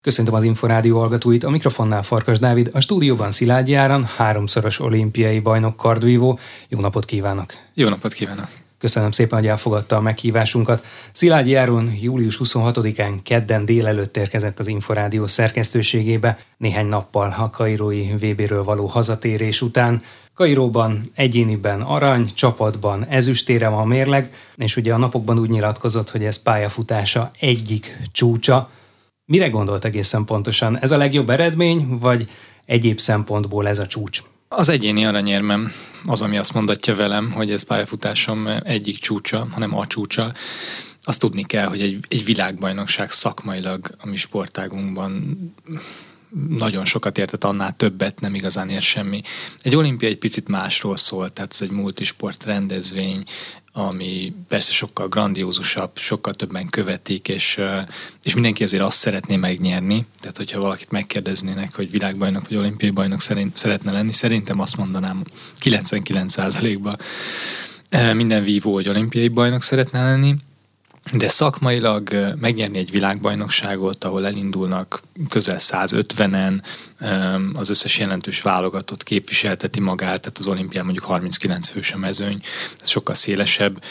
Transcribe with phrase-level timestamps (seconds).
[0.00, 5.76] Köszöntöm az Inforádió hallgatóit, a mikrofonnál Farkas Dávid, a stúdióban Szilágyi Áran, háromszoros olimpiai bajnok
[5.76, 6.38] kardvívó.
[6.68, 7.52] Jó napot kívánok!
[7.74, 8.48] Jó napot kívánok!
[8.78, 10.84] Köszönöm szépen, hogy elfogadta a meghívásunkat.
[11.12, 18.64] Szilágyi Áron július 26-án kedden délelőtt érkezett az Inforádió szerkesztőségébe, néhány nappal a Kairói VB-ről
[18.64, 20.02] való hazatérés után.
[20.34, 26.24] Kairóban egyéniben arany, csapatban ezüstére van a mérleg, és ugye a napokban úgy nyilatkozott, hogy
[26.24, 28.70] ez pályafutása egyik csúcsa.
[29.30, 30.78] Mire gondolt egészen pontosan?
[30.78, 32.28] Ez a legjobb eredmény, vagy
[32.64, 34.22] egyéb szempontból ez a csúcs?
[34.48, 35.72] Az egyéni aranyérmem
[36.06, 40.32] az, ami azt mondatja velem, hogy ez pályafutásom egyik csúcsa, hanem a csúcsa.
[41.02, 45.38] Azt tudni kell, hogy egy, egy világbajnokság szakmailag a mi sportágunkban
[46.48, 49.22] nagyon sokat értett, annál többet nem igazán ér semmi.
[49.60, 53.24] Egy olimpia egy picit másról szól, tehát ez egy multisport rendezvény,
[53.78, 57.60] ami persze sokkal grandiózusabb, sokkal többen követik, és,
[58.22, 60.06] és mindenki azért azt szeretné megnyerni.
[60.20, 65.24] Tehát, hogyha valakit megkérdeznének, hogy világbajnok vagy olimpiai bajnok szerint, szeretne lenni, szerintem azt mondanám
[65.60, 66.96] 99%-ban
[68.16, 70.36] minden vívó, hogy olimpiai bajnok szeretne lenni.
[71.12, 76.62] De szakmailag megnyerni egy világbajnokságot, ahol elindulnak közel 150-en,
[77.52, 82.40] az összes jelentős válogatott képviselteti magát, tehát az olimpián mondjuk 39 fős a mezőny,
[82.80, 83.82] ez sokkal szélesebb.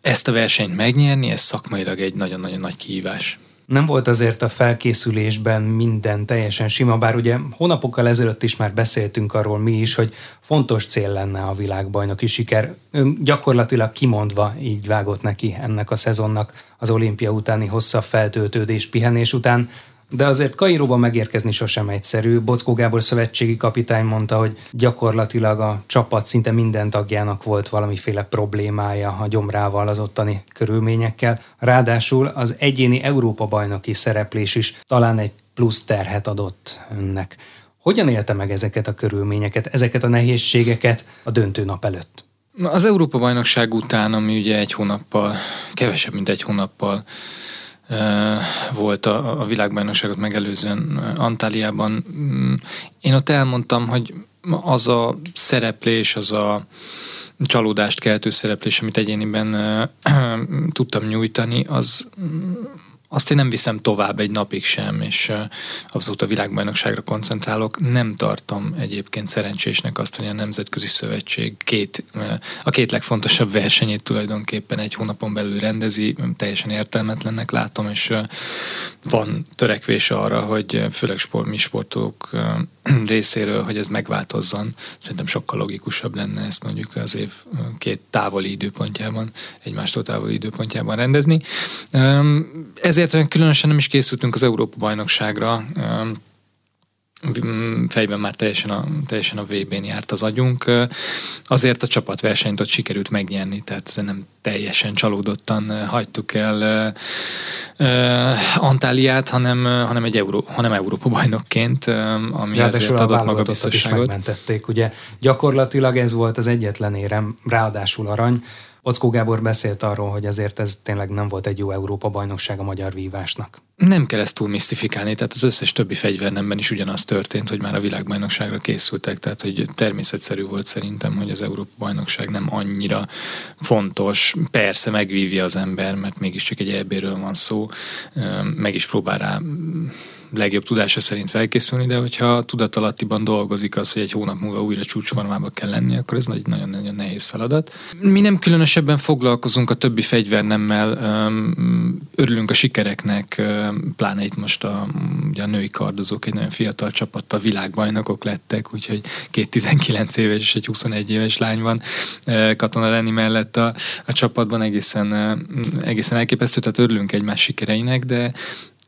[0.00, 3.38] Ezt a versenyt megnyerni, ez szakmailag egy nagyon-nagyon nagy kihívás.
[3.68, 9.34] Nem volt azért a felkészülésben minden teljesen sima, bár ugye hónapokkal ezelőtt is már beszéltünk
[9.34, 12.74] arról mi is, hogy fontos cél lenne a világbajnoki siker.
[12.90, 19.32] Ön gyakorlatilag kimondva így vágott neki ennek a szezonnak az olimpia utáni hosszabb feltöltődés, pihenés
[19.32, 19.68] után.
[20.10, 22.40] De azért Kairóban megérkezni sosem egyszerű.
[22.40, 29.16] Bockó Gábor szövetségi kapitány mondta, hogy gyakorlatilag a csapat szinte minden tagjának volt valamiféle problémája
[29.20, 31.40] a gyomrával, az ottani körülményekkel.
[31.58, 37.36] Ráadásul az egyéni Európa-bajnoki szereplés is talán egy plusz terhet adott önnek.
[37.78, 42.24] Hogyan élte meg ezeket a körülményeket, ezeket a nehézségeket a döntő nap előtt?
[42.62, 45.34] Az Európa-bajnokság után, ami ugye egy hónappal,
[45.74, 47.04] kevesebb, mint egy hónappal
[48.74, 52.04] volt a, a világbajnokságot megelőzően Antáliában.
[52.16, 52.54] Mm,
[53.00, 54.14] én ott elmondtam, hogy
[54.62, 56.66] az a szereplés, az a
[57.38, 59.56] csalódást keltő szereplés, amit egyéniben
[60.72, 62.10] tudtam nyújtani, az
[63.08, 65.32] azt én nem viszem tovább egy napig sem, és
[65.86, 67.80] abszolút a világbajnokságra koncentrálok.
[67.90, 72.04] Nem tartom egyébként szerencsésnek azt, hogy a Nemzetközi Szövetség két,
[72.62, 78.14] a két legfontosabb versenyét tulajdonképpen egy hónapon belül rendezi, teljesen értelmetlennek látom, és
[79.04, 82.30] van törekvés arra, hogy főleg sport, mi sportolók
[83.06, 84.74] részéről, hogy ez megváltozzon.
[84.98, 87.32] Szerintem sokkal logikusabb lenne ezt mondjuk az év
[87.78, 89.30] két távoli időpontjában,
[89.62, 91.40] egymástól távoli időpontjában rendezni.
[92.82, 95.64] Ezért olyan különösen nem is készültünk az Európa-bajnokságra,
[97.88, 100.64] fejben már teljesen a, teljesen a VB-n járt az agyunk.
[101.44, 106.94] Azért a csapatversenyt ott sikerült megnyerni, tehát ezen nem teljesen csalódottan hagytuk el
[108.56, 111.84] Antáliát, hanem, hanem egy Euró, hanem Európa bajnokként,
[112.32, 114.02] ami ja, azért adott magabiztosságot.
[114.02, 118.44] Is megmentették, ugye gyakorlatilag ez volt az egyetlen érem, ráadásul arany,
[118.82, 122.94] Ockó Gábor beszélt arról, hogy azért ez tényleg nem volt egy jó Európa-bajnokság a magyar
[122.94, 123.60] vívásnak.
[123.78, 127.74] Nem kell ezt túl misztifikálni, tehát az összes többi fegyvernemben is ugyanaz történt, hogy már
[127.74, 133.08] a világbajnokságra készültek, tehát hogy természetszerű volt szerintem, hogy az Európa-bajnokság nem annyira
[133.60, 134.34] fontos.
[134.50, 137.68] Persze megvívja az ember, mert mégiscsak egy EB-ről van szó,
[138.56, 139.40] meg is próbál rá
[140.34, 145.50] legjobb tudása szerint felkészülni, de hogyha tudatalattiban dolgozik az, hogy egy hónap múlva újra csúcsformába
[145.50, 147.72] kell lenni, akkor ez nagyon-nagyon nehéz feladat.
[148.00, 150.98] Mi nem különösebben foglalkozunk a többi fegyvernemmel,
[152.14, 153.42] örülünk a sikereknek,
[153.96, 154.86] pláne itt most a,
[155.28, 160.54] ugye a női kardozók egy nagyon fiatal csapattal világbajnokok lettek, úgyhogy két 19 éves és
[160.54, 161.80] egy 21 éves lány van
[162.56, 163.74] Katona Lenni mellett a,
[164.06, 165.12] a csapatban egészen,
[165.82, 168.32] egészen elképesztő, tehát örülünk egymás sikereinek, de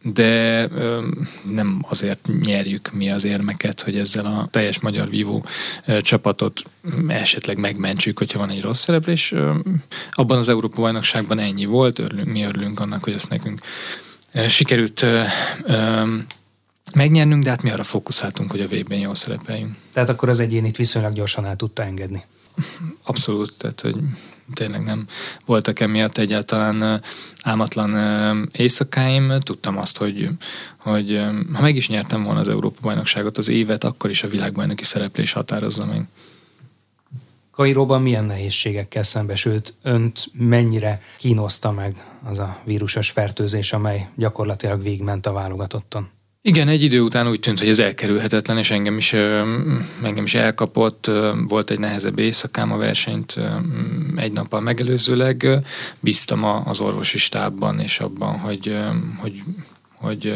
[0.03, 1.07] de ö,
[1.51, 5.45] nem azért nyerjük mi az érmeket, hogy ezzel a teljes magyar vívó
[5.87, 6.63] ö, csapatot
[7.09, 9.35] esetleg megmentsük, hogyha van egy rossz szereplés.
[10.11, 13.61] Abban az Európa-bajnokságban ennyi volt, örülünk, mi örülünk annak, hogy ezt nekünk
[14.49, 15.07] sikerült
[16.95, 19.77] megnyernünk, de hát mi arra fókuszáltunk, hogy a vb n jól szerepeljünk.
[19.93, 22.25] Tehát akkor az egyénit viszonylag gyorsan el tudta engedni.
[23.03, 23.97] Abszolút, tehát hogy
[24.55, 25.07] tényleg nem
[25.45, 27.03] voltak emiatt egyáltalán
[27.43, 29.41] álmatlan éjszakáim.
[29.41, 30.29] Tudtam azt, hogy,
[30.77, 31.21] hogy
[31.53, 35.87] ha meg is nyertem volna az Európa-bajnokságot az évet, akkor is a világbajnoki szereplés határozza
[35.87, 36.05] meg.
[37.51, 45.27] Kairóban milyen nehézségekkel szembesült, önt mennyire kínoszta meg az a vírusos fertőzés, amely gyakorlatilag végment
[45.27, 46.09] a válogatotton?
[46.43, 49.13] Igen, egy idő után úgy tűnt, hogy ez elkerülhetetlen, és engem is,
[50.03, 51.11] engem is elkapott.
[51.49, 53.37] Volt egy nehezebb éjszakám a versenyt
[54.17, 55.47] egy nappal megelőzőleg.
[56.01, 58.77] Bíztam az orvosi stábban és abban, hogy,
[59.17, 59.43] hogy
[60.01, 60.35] hogy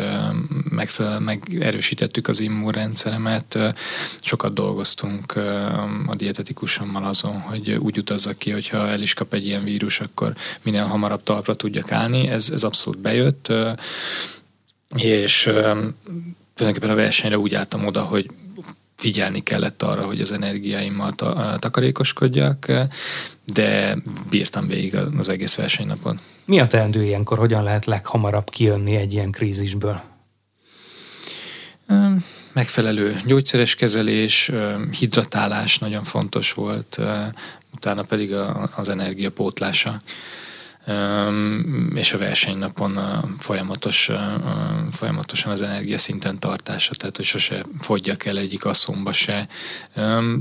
[0.69, 3.59] megfelel, megerősítettük az immunrendszeremet.
[4.21, 5.37] Sokat dolgoztunk
[6.07, 10.35] a dietetikusommal azon, hogy úgy utazzak ki, hogyha el is kap egy ilyen vírus, akkor
[10.63, 12.29] minél hamarabb talpra tudjak állni.
[12.29, 13.53] Ez, ez abszolút bejött
[14.97, 15.43] és
[16.55, 18.27] tulajdonképpen a versenyre úgy álltam oda, hogy
[18.97, 21.13] figyelni kellett arra, hogy az energiáimmal
[21.59, 22.73] takarékoskodjak,
[23.45, 23.99] de
[24.31, 26.19] bírtam végig az egész versenynapon.
[26.45, 27.39] Mi a teendő ilyenkor?
[27.39, 30.01] Hogyan lehet leghamarabb kijönni egy ilyen krízisből?
[32.53, 34.51] Megfelelő gyógyszeres kezelés,
[34.99, 36.99] hidratálás nagyon fontos volt,
[37.75, 38.35] utána pedig
[38.75, 40.03] az energia pótlása
[41.95, 43.01] és a versenynapon
[43.39, 44.11] folyamatos,
[44.93, 49.49] folyamatosan az energia szinten tartása, tehát hogy sose fogyjak el egyik asszomba se.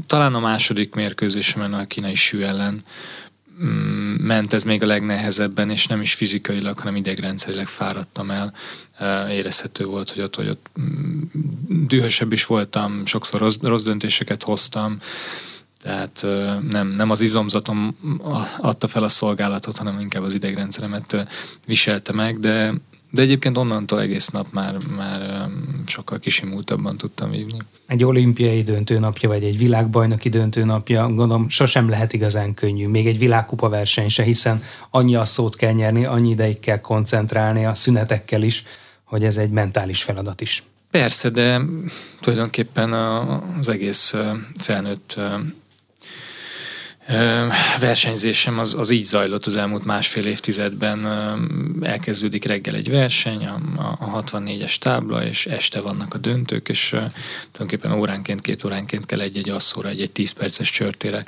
[0.08, 2.82] Talán a második mérkőzésemen a kínai sű ellen
[3.64, 8.54] mm, ment ez még a legnehezebben, és nem is fizikailag, hanem idegrendszerileg fáradtam el.
[9.30, 11.22] Érezhető volt, hogy ott, hogy ott mm,
[11.68, 15.00] dühösebb is voltam, sokszor rossz, rossz döntéseket hoztam,
[15.84, 16.26] tehát
[16.70, 17.98] nem, nem az izomzatom
[18.58, 21.28] adta fel a szolgálatot, hanem inkább az idegrendszeremet
[21.68, 22.74] viselte meg, de,
[23.12, 25.50] de egyébként onnantól egész nap már, már
[25.86, 27.58] sokkal kisimultabban tudtam vívni.
[27.88, 32.88] Egy olimpiai döntőnapja, vagy egy világbajnoki döntőnapja, gondolom sosem lehet igazán könnyű.
[32.88, 37.66] Még egy világkupa verseny se, hiszen annyi a szót kell nyerni, annyi ideig kell koncentrálni
[37.66, 38.64] a szünetekkel is,
[39.04, 40.64] hogy ez egy mentális feladat is.
[40.92, 41.62] Persze, de
[42.20, 42.94] tulajdonképpen
[43.60, 44.16] az egész
[44.58, 45.20] felnőtt
[47.80, 51.08] versenyzésem az, az így zajlott az elmúlt másfél évtizedben.
[51.82, 53.60] Elkezdődik reggel egy verseny, a,
[54.00, 56.90] a 64-es tábla, és este vannak a döntők, és
[57.52, 61.24] tulajdonképpen óránként, két óránként kell egy-egy asszóra, egy-egy 10 perces csörtére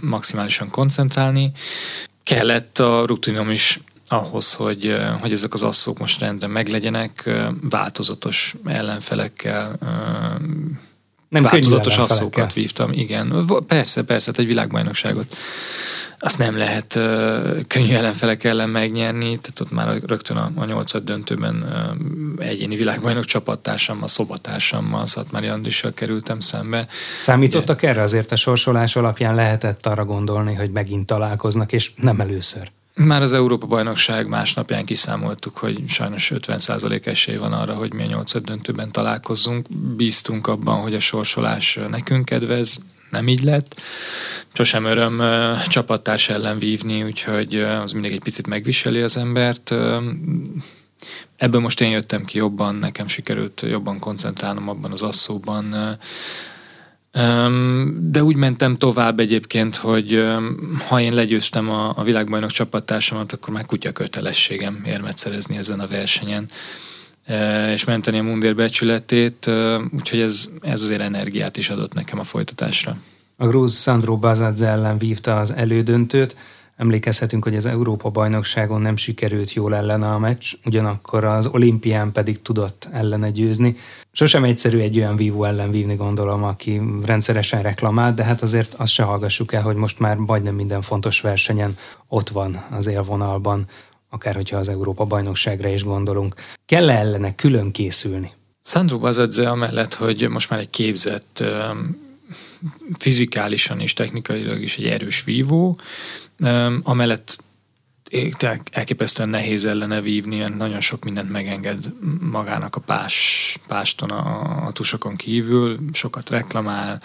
[0.00, 1.52] maximálisan koncentrálni.
[2.22, 7.30] Kellett a rutinom is ahhoz, hogy, hogy ezek az asszók most rendre meglegyenek,
[7.60, 9.78] változatos ellenfelekkel,
[11.28, 13.46] nem változatos asszókat vívtam, igen.
[13.66, 15.36] Persze, persze, hát egy világbajnokságot
[16.18, 17.02] azt nem lehet uh,
[17.66, 21.62] könnyű ellenfelek ellen megnyerni, tehát ott már rögtön a, a nyolcad döntőben
[22.38, 26.86] uh, egyéni világbajnok csapattársammal, szobatársammal, Szatmári Andrissal kerültem szembe.
[27.22, 32.20] Számítottak Ugye, erre azért a sorsolás alapján lehetett arra gondolni, hogy megint találkoznak, és nem
[32.20, 32.70] először?
[32.98, 38.44] Már az Európa-bajnokság másnapján kiszámoltuk, hogy sajnos 50% esély van arra, hogy mi a nyolcad
[38.44, 39.66] döntőben találkozzunk.
[39.96, 43.80] Bíztunk abban, hogy a sorsolás nekünk kedvez, nem így lett.
[44.52, 45.22] Sosem öröm
[45.68, 49.74] csapattárs ellen vívni, úgyhogy az mindig egy picit megviseli az embert.
[51.36, 55.98] Ebből most én jöttem ki jobban, nekem sikerült jobban koncentrálnom abban az asszóban,
[58.00, 60.24] de úgy mentem tovább egyébként, hogy
[60.88, 65.86] ha én legyőztem a, a világbajnok csapattársamat, akkor már kutya kötelességem érmet szerezni ezen a
[65.86, 66.48] versenyen
[67.72, 69.50] és menteni a mundér becsületét,
[69.92, 72.96] úgyhogy ez, ez azért energiát is adott nekem a folytatásra.
[73.36, 76.36] A grúz Sandro Bazadze ellen vívta az elődöntőt,
[76.76, 82.88] Emlékezhetünk, hogy az Európa-bajnokságon nem sikerült jól ellene a meccs, ugyanakkor az olimpián pedig tudott
[82.92, 83.76] ellene győzni.
[84.12, 88.92] Sosem egyszerű egy olyan vívó ellen vívni, gondolom, aki rendszeresen reklamál, de hát azért azt
[88.92, 91.76] se hallgassuk el, hogy most már majdnem minden fontos versenyen
[92.08, 93.66] ott van az élvonalban,
[94.10, 96.34] akár hogyha az Európa-bajnokságra is gondolunk.
[96.66, 98.32] Kell -e ellene külön készülni?
[98.62, 101.44] Sandro Bazadze amellett, hogy most már egy képzett
[102.98, 105.78] fizikálisan és technikailag is egy erős vívó,
[106.82, 107.44] amellett
[108.70, 115.16] elképesztően nehéz ellene vívni, nagyon sok mindent megenged magának a pás, páston a, a tusokon
[115.16, 117.02] kívül, sokat reklamál,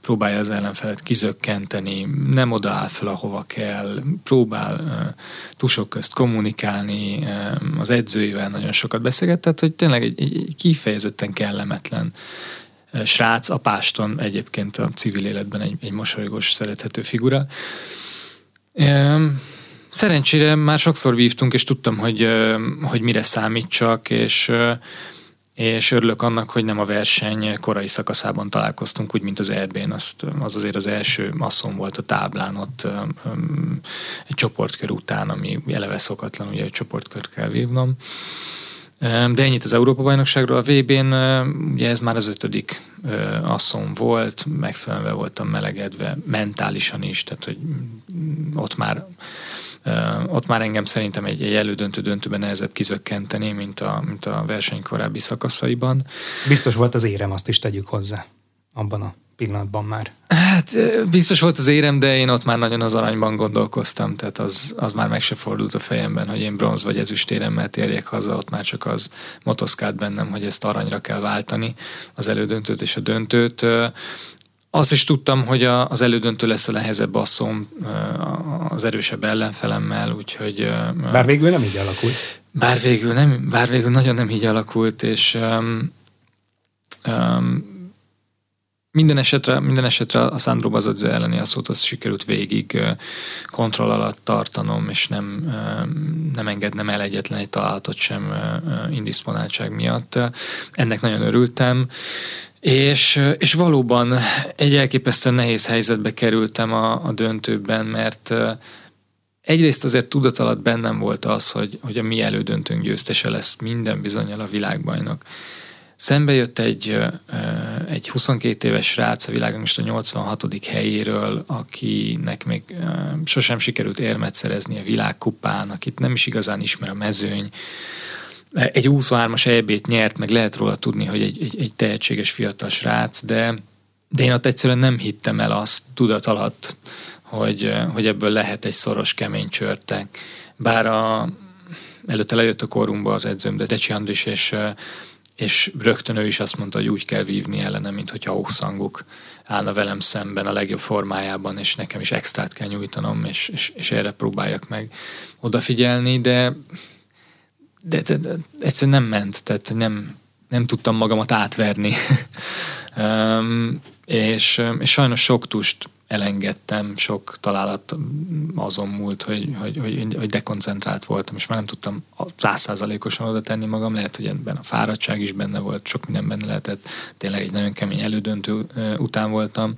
[0.00, 5.24] próbálja az ellenfelet kizökkenteni, nem odaáll fel, ahova kell, próbál uh,
[5.56, 11.32] tusok közt kommunikálni, uh, az edzőivel nagyon sokat beszélget, tehát hogy tényleg egy, egy kifejezetten
[11.32, 12.12] kellemetlen
[13.04, 17.46] srác, a páston egyébként a civil életben egy, egy mosolygós, szerethető figura.
[19.90, 22.28] Szerencsére már sokszor vívtunk, és tudtam, hogy,
[22.82, 24.52] hogy mire számítsak, és,
[25.54, 29.90] és örülök annak, hogy nem a verseny korai szakaszában találkoztunk, úgy, mint az EB-n.
[29.90, 32.86] Azt, az azért az első masszon volt a táblán, ott
[34.28, 37.96] egy csoportkör után, ami eleve szokatlan, ugye egy csoportkör kell vívnom.
[39.02, 40.58] De ennyit az Európa-bajnokságról.
[40.58, 41.12] A VB-n
[41.72, 42.80] ugye ez már az ötödik
[43.42, 47.58] asszon volt, megfelelően voltam melegedve mentálisan is, tehát hogy
[48.54, 49.06] ott már
[50.26, 54.82] ott már engem szerintem egy, egy elődöntő döntőben nehezebb kizökkenteni, mint a, mint a verseny
[54.82, 56.06] korábbi szakaszaiban.
[56.48, 58.26] Biztos volt az érem, azt is tegyük hozzá
[58.72, 60.10] abban a pillanatban már.
[60.28, 60.78] Hát
[61.10, 64.92] biztos volt az érem, de én ott már nagyon az aranyban gondolkoztam, tehát az, az
[64.92, 68.64] már meg se fordult a fejemben, hogy én bronz vagy ezüstéremmel térjek haza, ott már
[68.64, 69.12] csak az
[69.44, 71.74] motoszkált bennem, hogy ezt aranyra kell váltani,
[72.14, 73.66] az elődöntőt és a döntőt.
[74.70, 77.68] Azt is tudtam, hogy a, az elődöntő lesz a nehezebb asszom
[78.68, 80.68] az erősebb ellenfelemmel, úgyhogy...
[81.12, 82.40] Bár végül nem így alakult.
[82.50, 85.92] Bár végül, nem, bár végül nagyon nem így alakult, és um,
[87.06, 87.71] um,
[88.92, 92.82] minden esetre, minden esetre a Sandro Bazadze elleni a szót az sikerült végig
[93.46, 95.54] kontroll alatt tartanom, és nem,
[96.34, 98.32] nem engednem el egyetlen egy találatot sem
[98.90, 100.18] indisponáltság miatt.
[100.72, 101.88] Ennek nagyon örültem.
[102.60, 104.18] És, és valóban
[104.56, 108.34] egy elképesztően nehéz helyzetbe kerültem a, a döntőben, mert
[109.40, 114.00] egyrészt azért tudat alatt bennem volt az, hogy, hogy a mi elődöntőnk győztese lesz minden
[114.00, 115.22] bizonyal a világbajnok.
[116.02, 116.98] Szembe jött egy,
[117.88, 120.64] egy 22 éves srác a világon most a 86.
[120.66, 122.62] helyéről, akinek még
[123.24, 127.48] sosem sikerült érmet szerezni a világkupán, akit nem is igazán ismer a mezőny.
[128.52, 133.24] Egy 23-as EB-t nyert, meg lehet róla tudni, hogy egy, egy, egy tehetséges fiatal srác,
[133.24, 133.54] de,
[134.08, 136.76] de én ott egyszerűen nem hittem el azt tudat alatt,
[137.22, 140.18] hogy, hogy ebből lehet egy szoros, kemény csörtek.
[140.56, 141.32] Bár a,
[142.06, 144.54] előtte lejött a korunkba az edzőm, de Tecsi Andris és
[145.42, 149.04] és rögtön ő is azt mondta, hogy úgy kell vívni ellene, mint hogyha Oxanguk
[149.44, 153.90] állna velem szemben a legjobb formájában, és nekem is extrát kell nyújtanom, és, és, és
[153.90, 154.92] erre próbáljak meg
[155.40, 156.56] odafigyelni, de,
[157.82, 160.16] de, de, de egyszerűen nem ment, tehát nem,
[160.48, 161.94] nem tudtam magamat átverni.
[162.96, 167.96] um, és, és sajnos sok tust elengedtem, sok találat
[168.54, 172.04] azon múlt, hogy, hogy, hogy, hogy dekoncentrált voltam, és már nem tudtam
[172.36, 176.46] százszázalékosan oda tenni magam, lehet, hogy ebben a fáradtság is benne volt, sok minden benne
[176.46, 178.66] lehetett, tényleg egy nagyon kemény elődöntő
[178.98, 179.74] után voltam.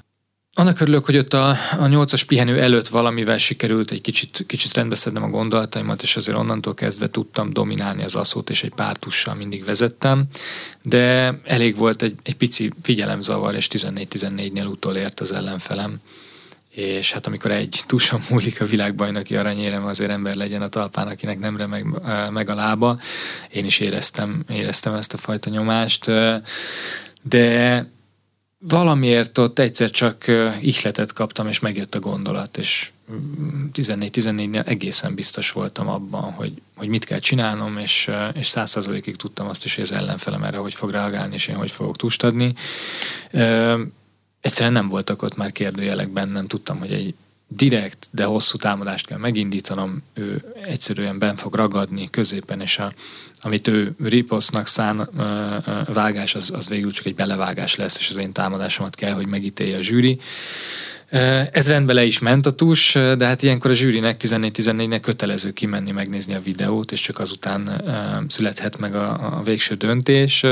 [0.56, 5.22] Annak örülök, hogy ott a, a nyolcas pihenő előtt valamivel sikerült egy kicsit, kicsit rendbeszednem
[5.22, 9.64] a gondolataimat, és azért onnantól kezdve tudtam dominálni az aszót, és egy pár tussal mindig
[9.64, 10.24] vezettem,
[10.82, 16.00] de elég volt egy, egy pici figyelemzavar, és 14-14-nél utolért az ellenfelem
[16.74, 21.38] és hát amikor egy tuson múlik a világbajnoki aranyérem, azért ember legyen a talpán, akinek
[21.38, 21.86] nem remeg
[22.30, 23.00] meg a lába.
[23.50, 26.10] Én is éreztem, éreztem ezt a fajta nyomást,
[27.22, 27.86] de
[28.58, 30.24] valamiért ott egyszer csak
[30.60, 32.90] ihletet kaptam, és megjött a gondolat, és
[33.72, 39.48] 14-14-nél mm, egészen biztos voltam abban, hogy, hogy mit kell csinálnom, és, és százszerzalékig tudtam
[39.48, 42.54] azt is, hogy az ellenfelem erre hogy fog reagálni, és én hogy fogok tust adni
[44.44, 47.14] egyszerűen nem voltak ott már kérdőjelek bennem, tudtam, hogy egy
[47.48, 52.92] direkt, de hosszú támadást kell megindítanom, ő egyszerűen ben fog ragadni középen, és a,
[53.40, 55.08] amit ő riposznak szán
[55.86, 59.76] vágás, az, az végül csak egy belevágás lesz, és az én támadásomat kell, hogy megítélje
[59.76, 60.20] a zsűri.
[61.52, 65.90] Ez rendben le is ment a tus, de hát ilyenkor a zsűrinek 14-14-nek kötelező kimenni
[65.90, 67.82] megnézni a videót, és csak azután
[68.28, 70.44] születhet meg a, a végső döntés.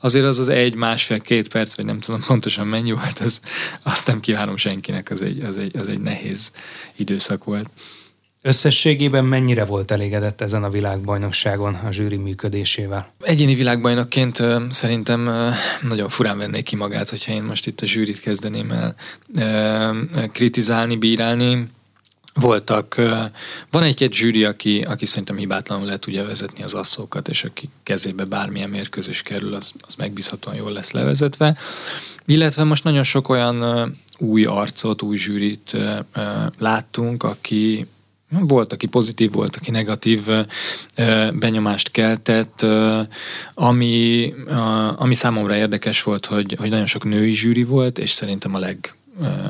[0.00, 3.40] Azért az az egy, másfél, két perc, vagy nem tudom pontosan mennyi volt, az,
[3.82, 6.52] azt nem kívánom senkinek, az egy, az egy, az egy nehéz
[6.96, 7.70] időszak volt.
[8.46, 13.12] Összességében mennyire volt elégedett ezen a világbajnokságon a zsűri működésével?
[13.20, 15.30] Egyéni világbajnokként szerintem
[15.82, 18.96] nagyon furán vennék ki magát, hogyha én most itt a zsűrit kezdeném el
[20.32, 21.68] kritizálni, bírálni.
[22.34, 22.94] Voltak,
[23.70, 28.24] van egy-két zsűri, aki, aki szerintem hibátlanul le tudja vezetni az asszókat, és aki kezébe
[28.24, 31.56] bármilyen mérkőzés kerül, az, az megbízhatóan jól lesz levezetve.
[32.26, 35.76] Illetve most nagyon sok olyan új arcot, új zsűrit
[36.58, 37.86] láttunk, aki,
[38.40, 40.20] volt, aki pozitív, volt, aki negatív
[41.32, 42.66] benyomást keltett,
[43.54, 44.32] ami,
[44.96, 48.94] ami számomra érdekes volt, hogy, hogy nagyon sok női zsűri volt, és szerintem a leg,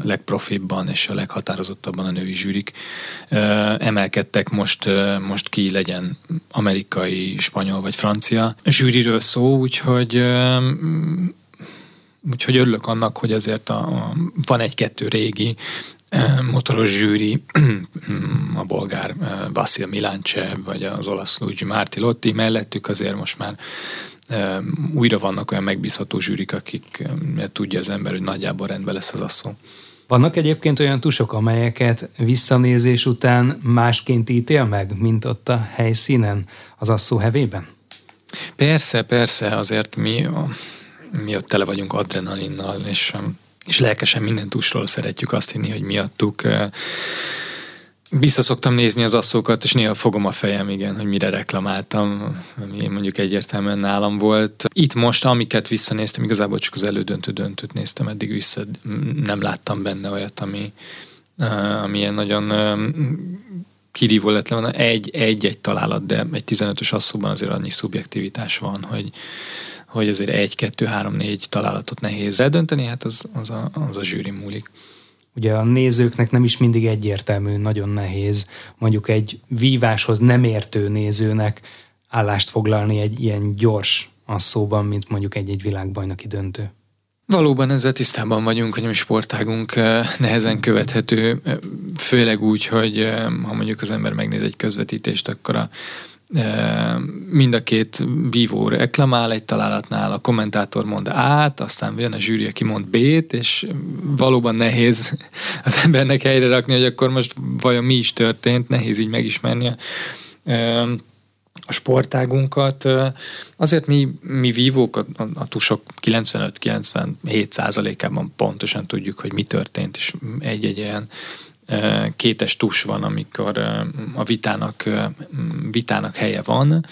[0.03, 2.73] legprofibban és a leghatározottabban a női zsűrik
[3.79, 4.91] emelkedtek most,
[5.27, 6.19] most ki legyen
[6.51, 10.23] amerikai, spanyol vagy francia zsűriről szó, úgyhogy
[12.33, 15.57] Úgyhogy örülök annak, hogy azért a, a, van egy-kettő régi
[16.51, 17.43] motoros zsűri,
[18.55, 19.15] a bolgár
[19.53, 23.57] Vasil Milánce, vagy az olasz Luigi Martilotti, mellettük azért most már
[24.95, 27.05] újra vannak olyan megbízható zsűrik, akik
[27.53, 29.51] tudja az ember, hogy nagyjából rendben lesz az asszó.
[30.09, 36.47] Vannak egyébként olyan tusok, amelyeket visszanézés után másként ítél meg, mint ott a helyszínen,
[36.79, 37.67] az asszó hevében?
[38.57, 40.27] Persze, persze, azért mi,
[41.25, 43.15] mi ott tele vagyunk adrenalinnal, és,
[43.67, 46.43] és lelkesen minden tusról szeretjük azt hinni, hogy miattuk
[48.19, 52.87] vissza szoktam nézni az asszókat, és néha fogom a fejem, igen, hogy mire reklamáltam, ami
[52.87, 54.65] mondjuk egyértelműen nálam volt.
[54.73, 58.63] Itt most, amiket visszanéztem, igazából csak az elődöntő döntőt néztem, eddig vissza
[59.25, 60.73] nem láttam benne olyat, ami,
[61.83, 62.53] ami ilyen nagyon
[63.93, 64.71] kirívó lett volna.
[64.71, 69.11] Egy, egy, egy találat, de egy 15-ös asszóban azért annyi szubjektivitás van, hogy,
[69.95, 74.03] hogy azért egy, kettő, három, négy találatot nehéz eldönteni, hát az, az, a, az a
[74.03, 74.71] zsűri múlik.
[75.37, 78.49] Ugye a nézőknek nem is mindig egyértelmű, nagyon nehéz
[78.79, 81.61] mondjuk egy víváshoz nem értő nézőnek
[82.09, 86.71] állást foglalni egy ilyen gyors asszóban, mint mondjuk egy-egy világbajnoki döntő.
[87.27, 91.43] Valóban ezzel tisztában vagyunk, hogy a sportágunk eh, nehezen követhető,
[91.97, 95.71] főleg úgy, hogy ha mondjuk az ember megnéz egy közvetítést, akkor a
[97.31, 102.47] mind a két vívó reklamál egy találatnál, a kommentátor mond át, aztán jön a zsűri,
[102.47, 103.67] aki mond B-t, és
[104.03, 105.19] valóban nehéz
[105.65, 109.67] az embernek helyre rakni, hogy akkor most vajon mi is történt, nehéz így megismerni
[111.67, 112.89] a sportágunkat.
[113.57, 120.15] Azért mi, mi vívók, a, a, tusok 95-97 százalékában pontosan tudjuk, hogy mi történt, és
[120.39, 121.09] egy-egy ilyen
[122.17, 123.59] kétes tus van, amikor
[124.15, 124.85] a vitának,
[125.75, 126.87] vitának helye van.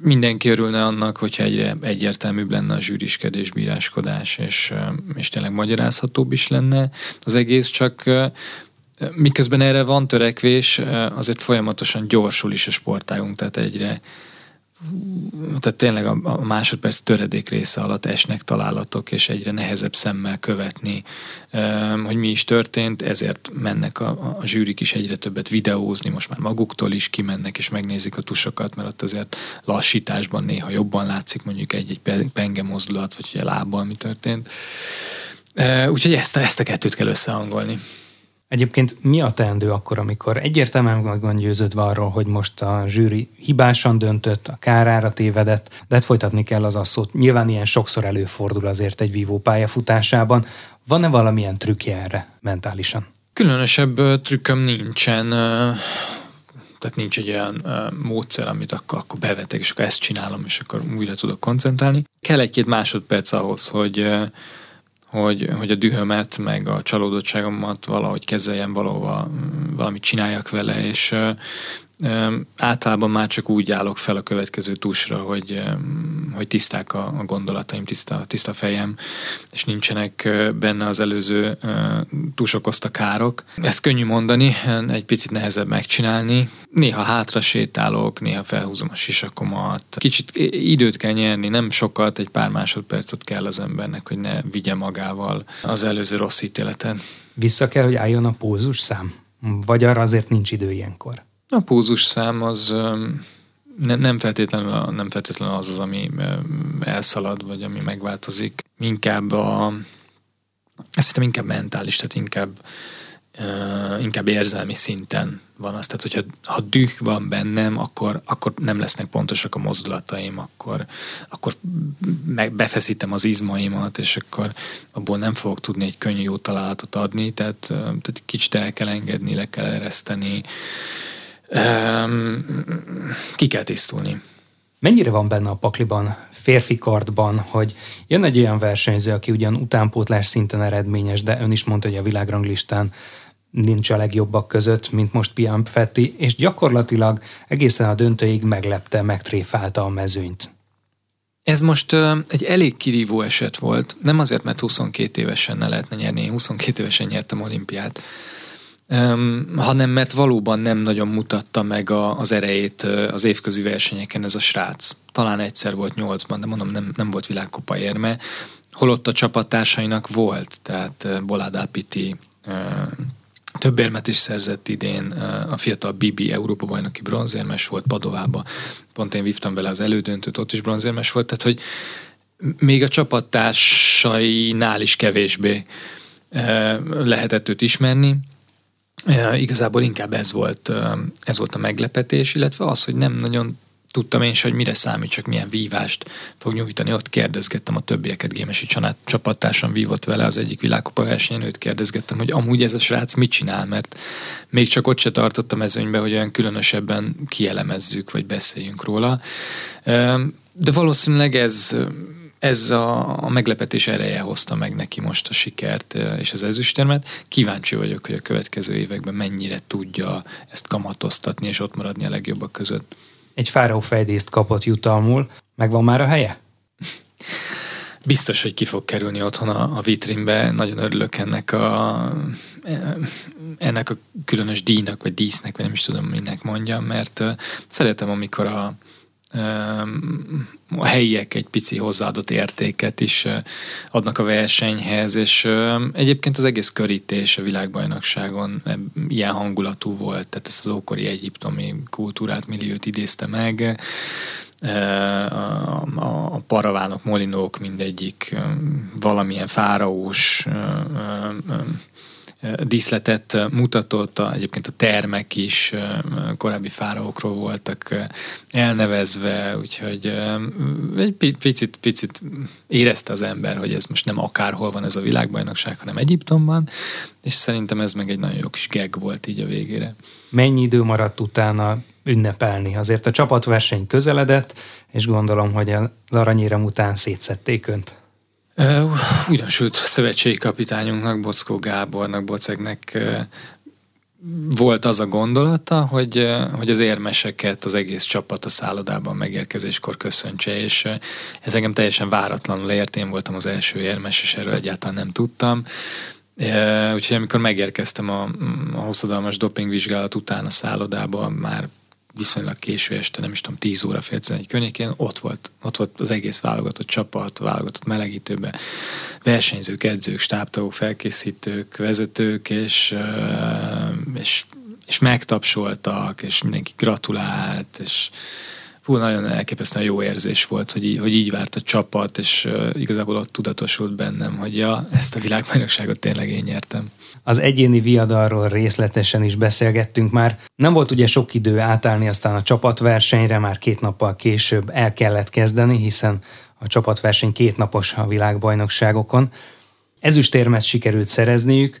[0.00, 4.74] Mindenki örülne annak, hogyha egyre egyértelműbb lenne a zsűriskedés, bíráskodás, és,
[5.14, 8.04] és tényleg magyarázhatóbb is lenne az egész, csak
[9.14, 10.80] miközben erre van törekvés,
[11.14, 14.00] azért folyamatosan gyorsul is a sportágunk, tehát egyre
[15.60, 21.04] tehát tényleg a, a másodperc töredék része alatt esnek találatok, és egyre nehezebb szemmel követni,
[22.04, 26.38] hogy mi is történt, ezért mennek a, a zsűrik is egyre többet videózni, most már
[26.38, 31.72] maguktól is kimennek, és megnézik a tusokat, mert ott azért lassításban néha jobban látszik mondjuk
[31.72, 34.48] egy-egy penge mozdulat, vagy hogy a lábbal mi történt.
[35.88, 37.78] Úgyhogy ezt a, ezt a kettőt kell összehangolni.
[38.56, 43.28] Egyébként mi a teendő akkor, amikor egyértelműen meg van győződve arról, hogy most a zsűri
[43.38, 47.12] hibásan döntött, a kárára tévedett, de hát folytatni kell az asszót.
[47.12, 50.44] Nyilván ilyen sokszor előfordul azért egy vívó pályafutásában.
[50.86, 53.06] Van-e valamilyen trükkje erre mentálisan?
[53.32, 55.28] Különösebb trükköm nincsen
[56.78, 57.66] tehát nincs egy olyan
[58.02, 62.04] módszer, amit akkor, akkor bevetek, és akkor ezt csinálom, és akkor újra tudok koncentrálni.
[62.20, 64.06] Kell egy-két másodperc ahhoz, hogy
[65.06, 69.30] hogy, hogy a dühömet, meg a csalódottságomat valahogy kezeljem, valahova,
[69.76, 71.14] valamit csináljak vele, és
[72.56, 75.62] általában már csak úgy állok fel a következő tusra, hogy,
[76.32, 78.96] hogy tiszták a, gondolataim, tiszta, tiszta fejem,
[79.52, 80.28] és nincsenek
[80.58, 81.58] benne az előző
[82.34, 83.44] tus okozta károk.
[83.56, 84.54] Ezt könnyű mondani,
[84.88, 86.48] egy picit nehezebb megcsinálni.
[86.70, 89.84] Néha hátra sétálok, néha felhúzom a sisakomat.
[89.90, 94.74] Kicsit időt kell nyerni, nem sokat, egy pár másodpercet kell az embernek, hogy ne vigye
[94.74, 97.00] magával az előző rossz ítéleten.
[97.34, 99.14] Vissza kell, hogy álljon a pózus szám?
[99.66, 101.24] Vagy arra azért nincs idő ilyenkor?
[101.48, 102.74] A pózus szám az
[103.78, 106.10] nem, nem, feltétlenül, nem feltétlenül az az, ami
[106.80, 108.64] elszalad, vagy ami megváltozik.
[108.78, 109.72] Inkább a,
[110.92, 112.64] ezt inkább mentális, tehát inkább,
[114.00, 115.86] inkább érzelmi szinten van az.
[115.86, 120.86] Tehát, hogyha ha düh van bennem, akkor, akkor nem lesznek pontosak a mozdulataim, akkor,
[121.28, 121.54] akkor
[122.24, 124.52] meg befeszítem az izmaimat, és akkor
[124.90, 129.34] abból nem fogok tudni egy könnyű jó találatot adni, tehát, tehát kicsit el kell engedni,
[129.34, 130.42] le kell ereszteni,
[133.36, 134.20] ki kell tisztulni.
[134.78, 137.74] Mennyire van benne a pakliban, férfi kartban, hogy
[138.06, 142.02] jön egy olyan versenyző, aki ugyan utánpótlás szinten eredményes, de ön is mondta, hogy a
[142.02, 142.92] világranglistán
[143.50, 149.84] nincs a legjobbak között, mint most Pian Fetti, és gyakorlatilag egészen a döntőig meglepte, megtréfálta
[149.84, 150.50] a mezőnyt.
[151.42, 151.92] Ez most
[152.28, 156.82] egy elég kirívó eset volt, nem azért, mert 22 évesen ne lehetne nyerni, én 22
[156.82, 158.00] évesen nyertem olimpiát,
[158.88, 164.34] Um, hanem mert valóban nem nagyon mutatta meg a, az erejét az évközi versenyeken ez
[164.34, 164.90] a srác.
[165.12, 168.18] Talán egyszer volt nyolcban, de mondom, nem, nem volt világkopa érme.
[168.72, 172.16] Holott a csapattársainak volt, tehát Bolád Alpiti
[173.58, 175.10] több érmet is szerzett idén,
[175.50, 178.44] a fiatal Bibi Európa bajnoki bronzérmes volt Padovába,
[178.92, 181.60] pont én vívtam vele az elődöntőt, ott is bronzérmes volt, tehát hogy
[182.58, 185.62] még a csapattársainál is kevésbé
[186.88, 188.16] lehetett őt ismerni,
[189.34, 190.72] Igazából inkább ez volt,
[191.22, 193.58] ez volt a meglepetés, illetve az, hogy nem nagyon
[193.90, 196.92] tudtam én hogy mire számít, csak milyen vívást fog nyújtani.
[196.92, 202.18] Ott kérdezgettem a többieket, Gémesi Csanát csapattársam vívott vele az egyik világkupa versenyen, őt kérdezgettem,
[202.18, 203.98] hogy amúgy ez a srác mit csinál, mert
[204.50, 205.56] még csak ott se tartott a
[206.00, 209.20] hogy olyan különösebben kielemezzük, vagy beszéljünk róla.
[210.52, 211.76] De valószínűleg ez
[212.38, 217.08] ez a, a meglepetés ereje hozta meg neki most a sikert és az ezüstérmet.
[217.28, 222.52] Kíváncsi vagyok, hogy a következő években mennyire tudja ezt kamatoztatni és ott maradni a legjobbak
[222.52, 222.96] között.
[223.34, 225.30] Egy fáraó fejdészt kapott jutalmul.
[225.54, 226.38] Megvan már a helye?
[228.04, 230.50] Biztos, hogy ki fog kerülni otthon a, a vitrínbe.
[230.50, 232.12] Nagyon örülök ennek a,
[233.58, 237.24] ennek a különös díjnak, vagy dísznek, vagy nem is tudom, minek mondjam, mert
[237.68, 238.74] szeretem, amikor a,
[240.68, 243.26] a helyiek egy pici hozzáadott értéket is
[243.90, 245.48] adnak a versenyhez, és
[245.92, 248.62] egyébként az egész körítés a világbajnokságon
[249.08, 253.80] ilyen hangulatú volt, tehát ezt az ókori egyiptomi kultúrát, milliót idézte meg,
[254.60, 254.66] a,
[255.96, 258.36] a, a paravánok, molinók mindegyik
[259.00, 260.46] valamilyen fáraós
[262.62, 265.74] díszletet mutatott, egyébként a termek is
[266.36, 267.94] korábbi fáraókról voltak
[268.50, 270.06] elnevezve, úgyhogy
[270.96, 272.22] egy picit, picit
[272.66, 276.68] érezte az ember, hogy ez most nem akárhol van ez a világbajnokság, hanem Egyiptomban,
[277.22, 279.94] és szerintem ez meg egy nagyon jó kis geg volt így a végére.
[280.28, 282.76] Mennyi idő maradt utána ünnepelni?
[282.76, 284.54] Azért a csapatverseny közeledett,
[284.92, 287.96] és gondolom, hogy az aranyérem után szétszették önt.
[289.28, 292.98] Újdonsült szövetségi kapitányunknak, Bockó Gábornak, Bocegnek
[294.56, 300.58] volt az a gondolata, hogy, hogy az érmeseket az egész csapat a szállodában megérkezéskor köszöntse,
[300.58, 300.88] és
[301.40, 305.62] ez engem teljesen váratlanul ért, én voltam az első érmes, és erről egyáltalán nem tudtam.
[306.94, 308.28] Úgyhogy amikor megérkeztem a,
[308.72, 311.68] a hosszadalmas dopingvizsgálat után a szállodába, már
[312.16, 316.00] viszonylag késő este, nem is tudom, 10 óra fél egy környékén, ott volt, ott volt
[316.00, 318.54] az egész válogatott csapat, válogatott melegítőben,
[319.22, 322.96] versenyzők, edzők, stábtagok, felkészítők, vezetők, és,
[324.14, 324.44] és,
[324.86, 328.10] és megtapsoltak, és mindenki gratulált, és
[328.86, 333.16] fú, nagyon elképesztően jó érzés volt, hogy hogy így várt a csapat, és uh, igazából
[333.16, 336.90] ott tudatosult bennem, hogy ja, ezt a világbajnokságot tényleg én nyertem.
[337.22, 340.38] Az egyéni viadalról részletesen is beszélgettünk már.
[340.56, 345.30] Nem volt ugye sok idő átállni aztán a csapatversenyre, már két nappal később el kellett
[345.30, 346.18] kezdeni, hiszen
[346.58, 349.32] a csapatverseny két napos a világbajnokságokon.
[350.00, 351.78] Ezüstérmet sikerült szerezniük,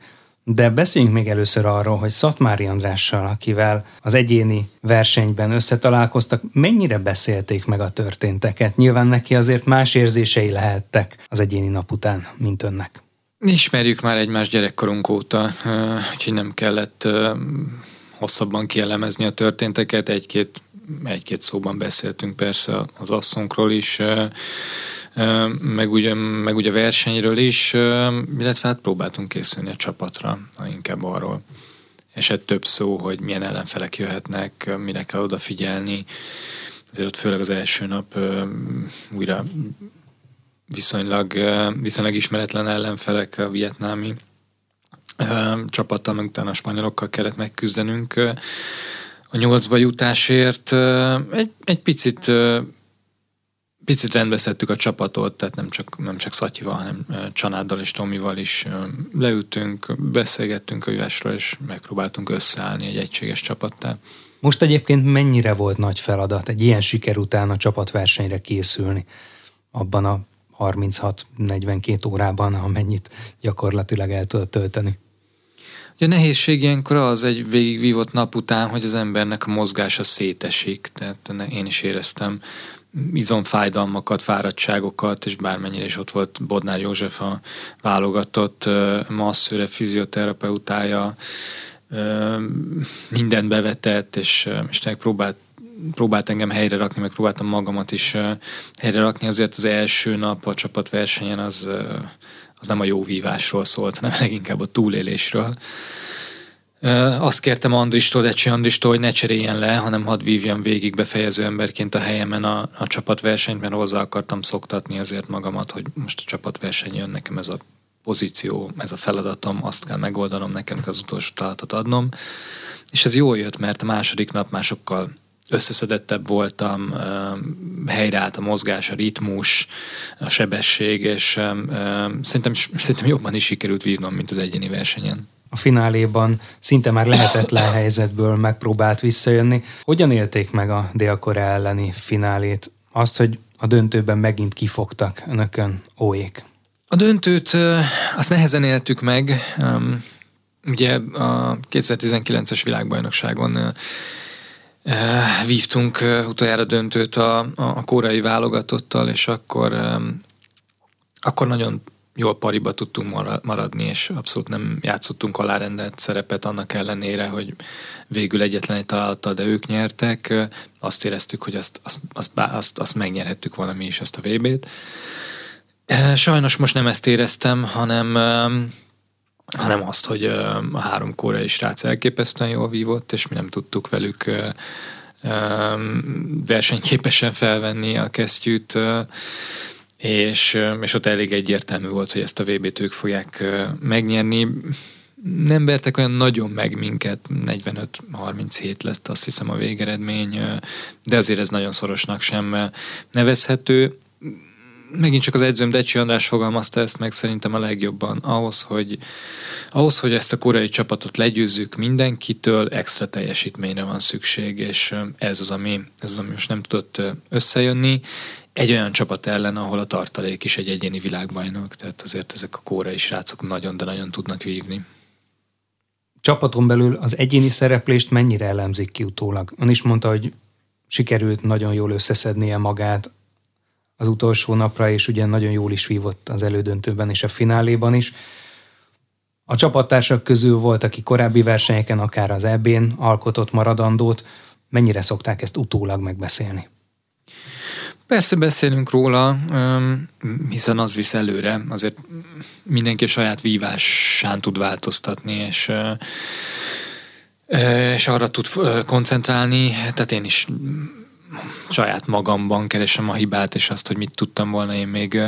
[0.48, 7.64] de beszéljünk még először arról, hogy Szatmári Andrással, akivel az egyéni versenyben összetalálkoztak, mennyire beszélték
[7.64, 8.76] meg a történteket.
[8.76, 13.02] Nyilván neki azért más érzései lehettek az egyéni nap után, mint önnek.
[13.38, 15.50] Ismerjük már egymást gyerekkorunk óta,
[16.12, 17.08] úgyhogy nem kellett
[18.10, 20.08] hosszabban kielemezni a történteket.
[20.08, 20.62] Egy-két,
[21.04, 24.00] egy-két szóban beszéltünk persze az asszonkról is,
[25.60, 27.72] meg ugye, meg ugye versenyről is,
[28.38, 31.42] illetve hát próbáltunk készülni a csapatra, inkább arról
[32.12, 36.04] esett több szó, hogy milyen ellenfelek jöhetnek, mire kell odafigyelni.
[36.90, 38.18] Azért ott főleg az első nap
[39.10, 39.44] újra
[40.66, 41.32] viszonylag,
[41.80, 44.14] viszonylag ismeretlen ellenfelek a vietnámi
[45.68, 48.14] csapattal, meg utána a spanyolokkal kellett megküzdenünk
[49.28, 50.72] a nyolcba jutásért.
[51.30, 52.32] Egy, egy picit
[53.86, 58.36] picit rendbe szedtük a csapatot, tehát nem csak, nem csak Szatyival, hanem Csanáddal és Tomival
[58.36, 58.66] is
[59.12, 63.96] leültünk, beszélgettünk a jövésről, és megpróbáltunk összeállni egy egységes csapattá.
[64.40, 69.04] Most egyébként mennyire volt nagy feladat egy ilyen siker után a csapatversenyre készülni
[69.70, 70.20] abban a
[70.58, 74.98] 36-42 órában, amennyit gyakorlatilag el tudott tölteni?
[75.98, 80.90] A nehézség ilyenkor az egy végigvívott nap után, hogy az embernek a mozgása szétesik.
[80.94, 82.40] Tehát én is éreztem
[83.12, 87.40] izomfájdalmakat, fáradtságokat, és bármennyire is ott volt Bodnár József a
[87.82, 88.68] válogatott
[89.08, 91.14] masszőre, fizioterapeutája,
[93.08, 95.36] mindent bevetett, és, és próbált
[95.92, 98.16] próbált engem helyre rakni, meg próbáltam magamat is
[98.80, 99.26] helyre rakni.
[99.26, 101.68] Azért az első nap a csapatversenyen az,
[102.60, 105.54] az nem a jó vívásról szólt, hanem leginkább a túlélésről.
[107.18, 111.94] Azt kértem Andristól, Decsi Andristól, hogy ne cseréljen le, hanem hadd vívjam végig befejező emberként
[111.94, 116.94] a helyemen a, a csapatversenyt, mert hozzá akartam szoktatni azért magamat, hogy most a csapatverseny
[116.94, 117.58] jön, nekem ez a
[118.02, 122.08] pozíció, ez a feladatom, azt kell megoldanom, nekem az utolsó talatot adnom.
[122.90, 125.10] És ez jól jött, mert a második nap másokkal
[125.50, 126.94] összeszedettebb voltam,
[127.86, 129.66] helyreállt a mozgás, a ritmus,
[130.18, 131.40] a sebesség, és
[132.22, 135.28] szerintem, szerintem jobban is sikerült vívnom, mint az egyéni versenyen.
[135.48, 139.64] A fináléban szinte már lehetetlen helyzetből megpróbált visszajönni.
[139.82, 142.70] Hogyan élték meg a Dél-Korea elleni finálét?
[142.92, 146.44] Azt, hogy a döntőben megint kifogtak önökön óék.
[146.88, 147.56] A döntőt
[148.16, 149.40] azt nehezen éltük meg.
[150.66, 153.74] Ugye a 2019-es világbajnokságon
[155.46, 159.76] vívtunk utoljára döntőt a, a korai válogatottal, és akkor,
[161.20, 161.82] akkor nagyon
[162.16, 167.54] jól pariba tudtunk maradni, és abszolút nem játszottunk alárendelt szerepet annak ellenére, hogy
[168.06, 170.48] végül egyetlen egy találattal, de ők nyertek.
[170.80, 174.68] Azt éreztük, hogy azt, azt, azt, azt, azt megnyerhettük valami is, ezt a VB-t.
[176.14, 178.16] Sajnos most nem ezt éreztem, hanem
[179.56, 184.24] hanem azt, hogy a három koreai srác elképesztően jól vívott, és mi nem tudtuk velük
[186.46, 188.78] versenyképesen felvenni a kesztyűt,
[189.96, 193.44] és, és ott elég egyértelmű volt, hogy ezt a VB-t ők fogják
[193.80, 194.48] megnyerni.
[195.46, 200.40] Nem vertek olyan nagyon meg minket, 45-37 lett azt hiszem a végeredmény,
[201.04, 202.70] de azért ez nagyon szorosnak sem
[203.12, 203.98] nevezhető
[204.90, 208.18] megint csak az edzőm Decsi András fogalmazta ezt meg szerintem a legjobban.
[208.18, 208.98] Ahhoz, hogy,
[209.70, 215.50] ahhoz, hogy ezt a koreai csapatot legyőzzük mindenkitől, extra teljesítményre van szükség, és ez az,
[215.50, 218.00] ami, ez az, ami most nem tudott összejönni.
[218.56, 222.60] Egy olyan csapat ellen, ahol a tartalék is egy egyéni világbajnok, tehát azért ezek a
[222.64, 224.84] koreai srácok nagyon, de nagyon tudnak vívni.
[226.20, 229.52] Csapaton belül az egyéni szereplést mennyire elemzik ki utólag?
[229.58, 230.32] Ön is mondta, hogy
[230.86, 233.10] sikerült nagyon jól összeszednie magát,
[233.96, 238.12] az utolsó napra, és ugye nagyon jól is vívott az elődöntőben és a fináléban is.
[239.44, 244.26] A csapattársak közül volt, aki korábbi versenyeken, akár az EB-n alkotott maradandót.
[244.68, 246.68] Mennyire szokták ezt utólag megbeszélni?
[248.06, 249.38] Persze beszélünk róla,
[250.48, 251.60] hiszen az visz előre.
[251.68, 251.96] Azért
[252.62, 255.72] mindenki a saját vívásán tud változtatni, és
[257.96, 258.46] és arra tud
[258.86, 260.46] koncentrálni, tehát én is
[261.70, 265.20] saját magamban keresem a hibát, és azt, hogy mit tudtam volna én még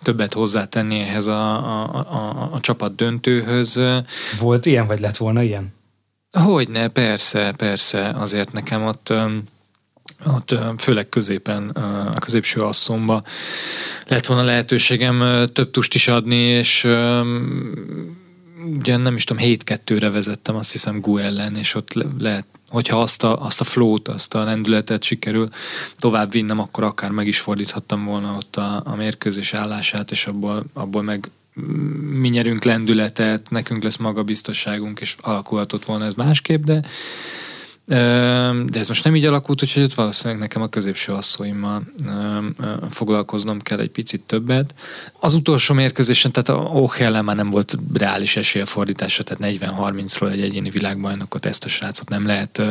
[0.00, 3.80] többet hozzátenni ehhez a, a, a, a csapat döntőhöz.
[4.38, 5.74] Volt ilyen, vagy lett volna ilyen?
[6.32, 8.08] Hogyne, persze, persze.
[8.08, 9.12] Azért nekem ott
[10.26, 13.22] ott főleg középen, a középső asszomba
[14.06, 16.84] lett volna lehetőségem több tust is adni, és
[18.78, 23.24] ugye nem is tudom, 7-2-re vezettem, azt hiszem Gu ellen, és ott lehet, hogyha azt
[23.24, 25.48] a, azt a flow-t, azt a lendületet sikerül
[25.96, 30.64] tovább vinnem, akkor akár meg is fordíthattam volna ott a, a mérkőzés állását, és abból,
[30.72, 31.30] abból meg
[32.12, 36.82] mi nyerünk lendületet, nekünk lesz magabiztosságunk, és alakulhatott volna ez másképp, de
[37.88, 41.82] de ez most nem így alakult, úgyhogy ott valószínűleg nekem a középső asszóimmal
[42.90, 44.74] foglalkoznom kell egy picit többet.
[45.20, 50.70] Az utolsó mérkőzésen, tehát a Ohellen már nem volt reális esélyfordítása, tehát 40-30-ról egy egyéni
[50.70, 52.62] világbajnokot, ezt a srácot nem lehet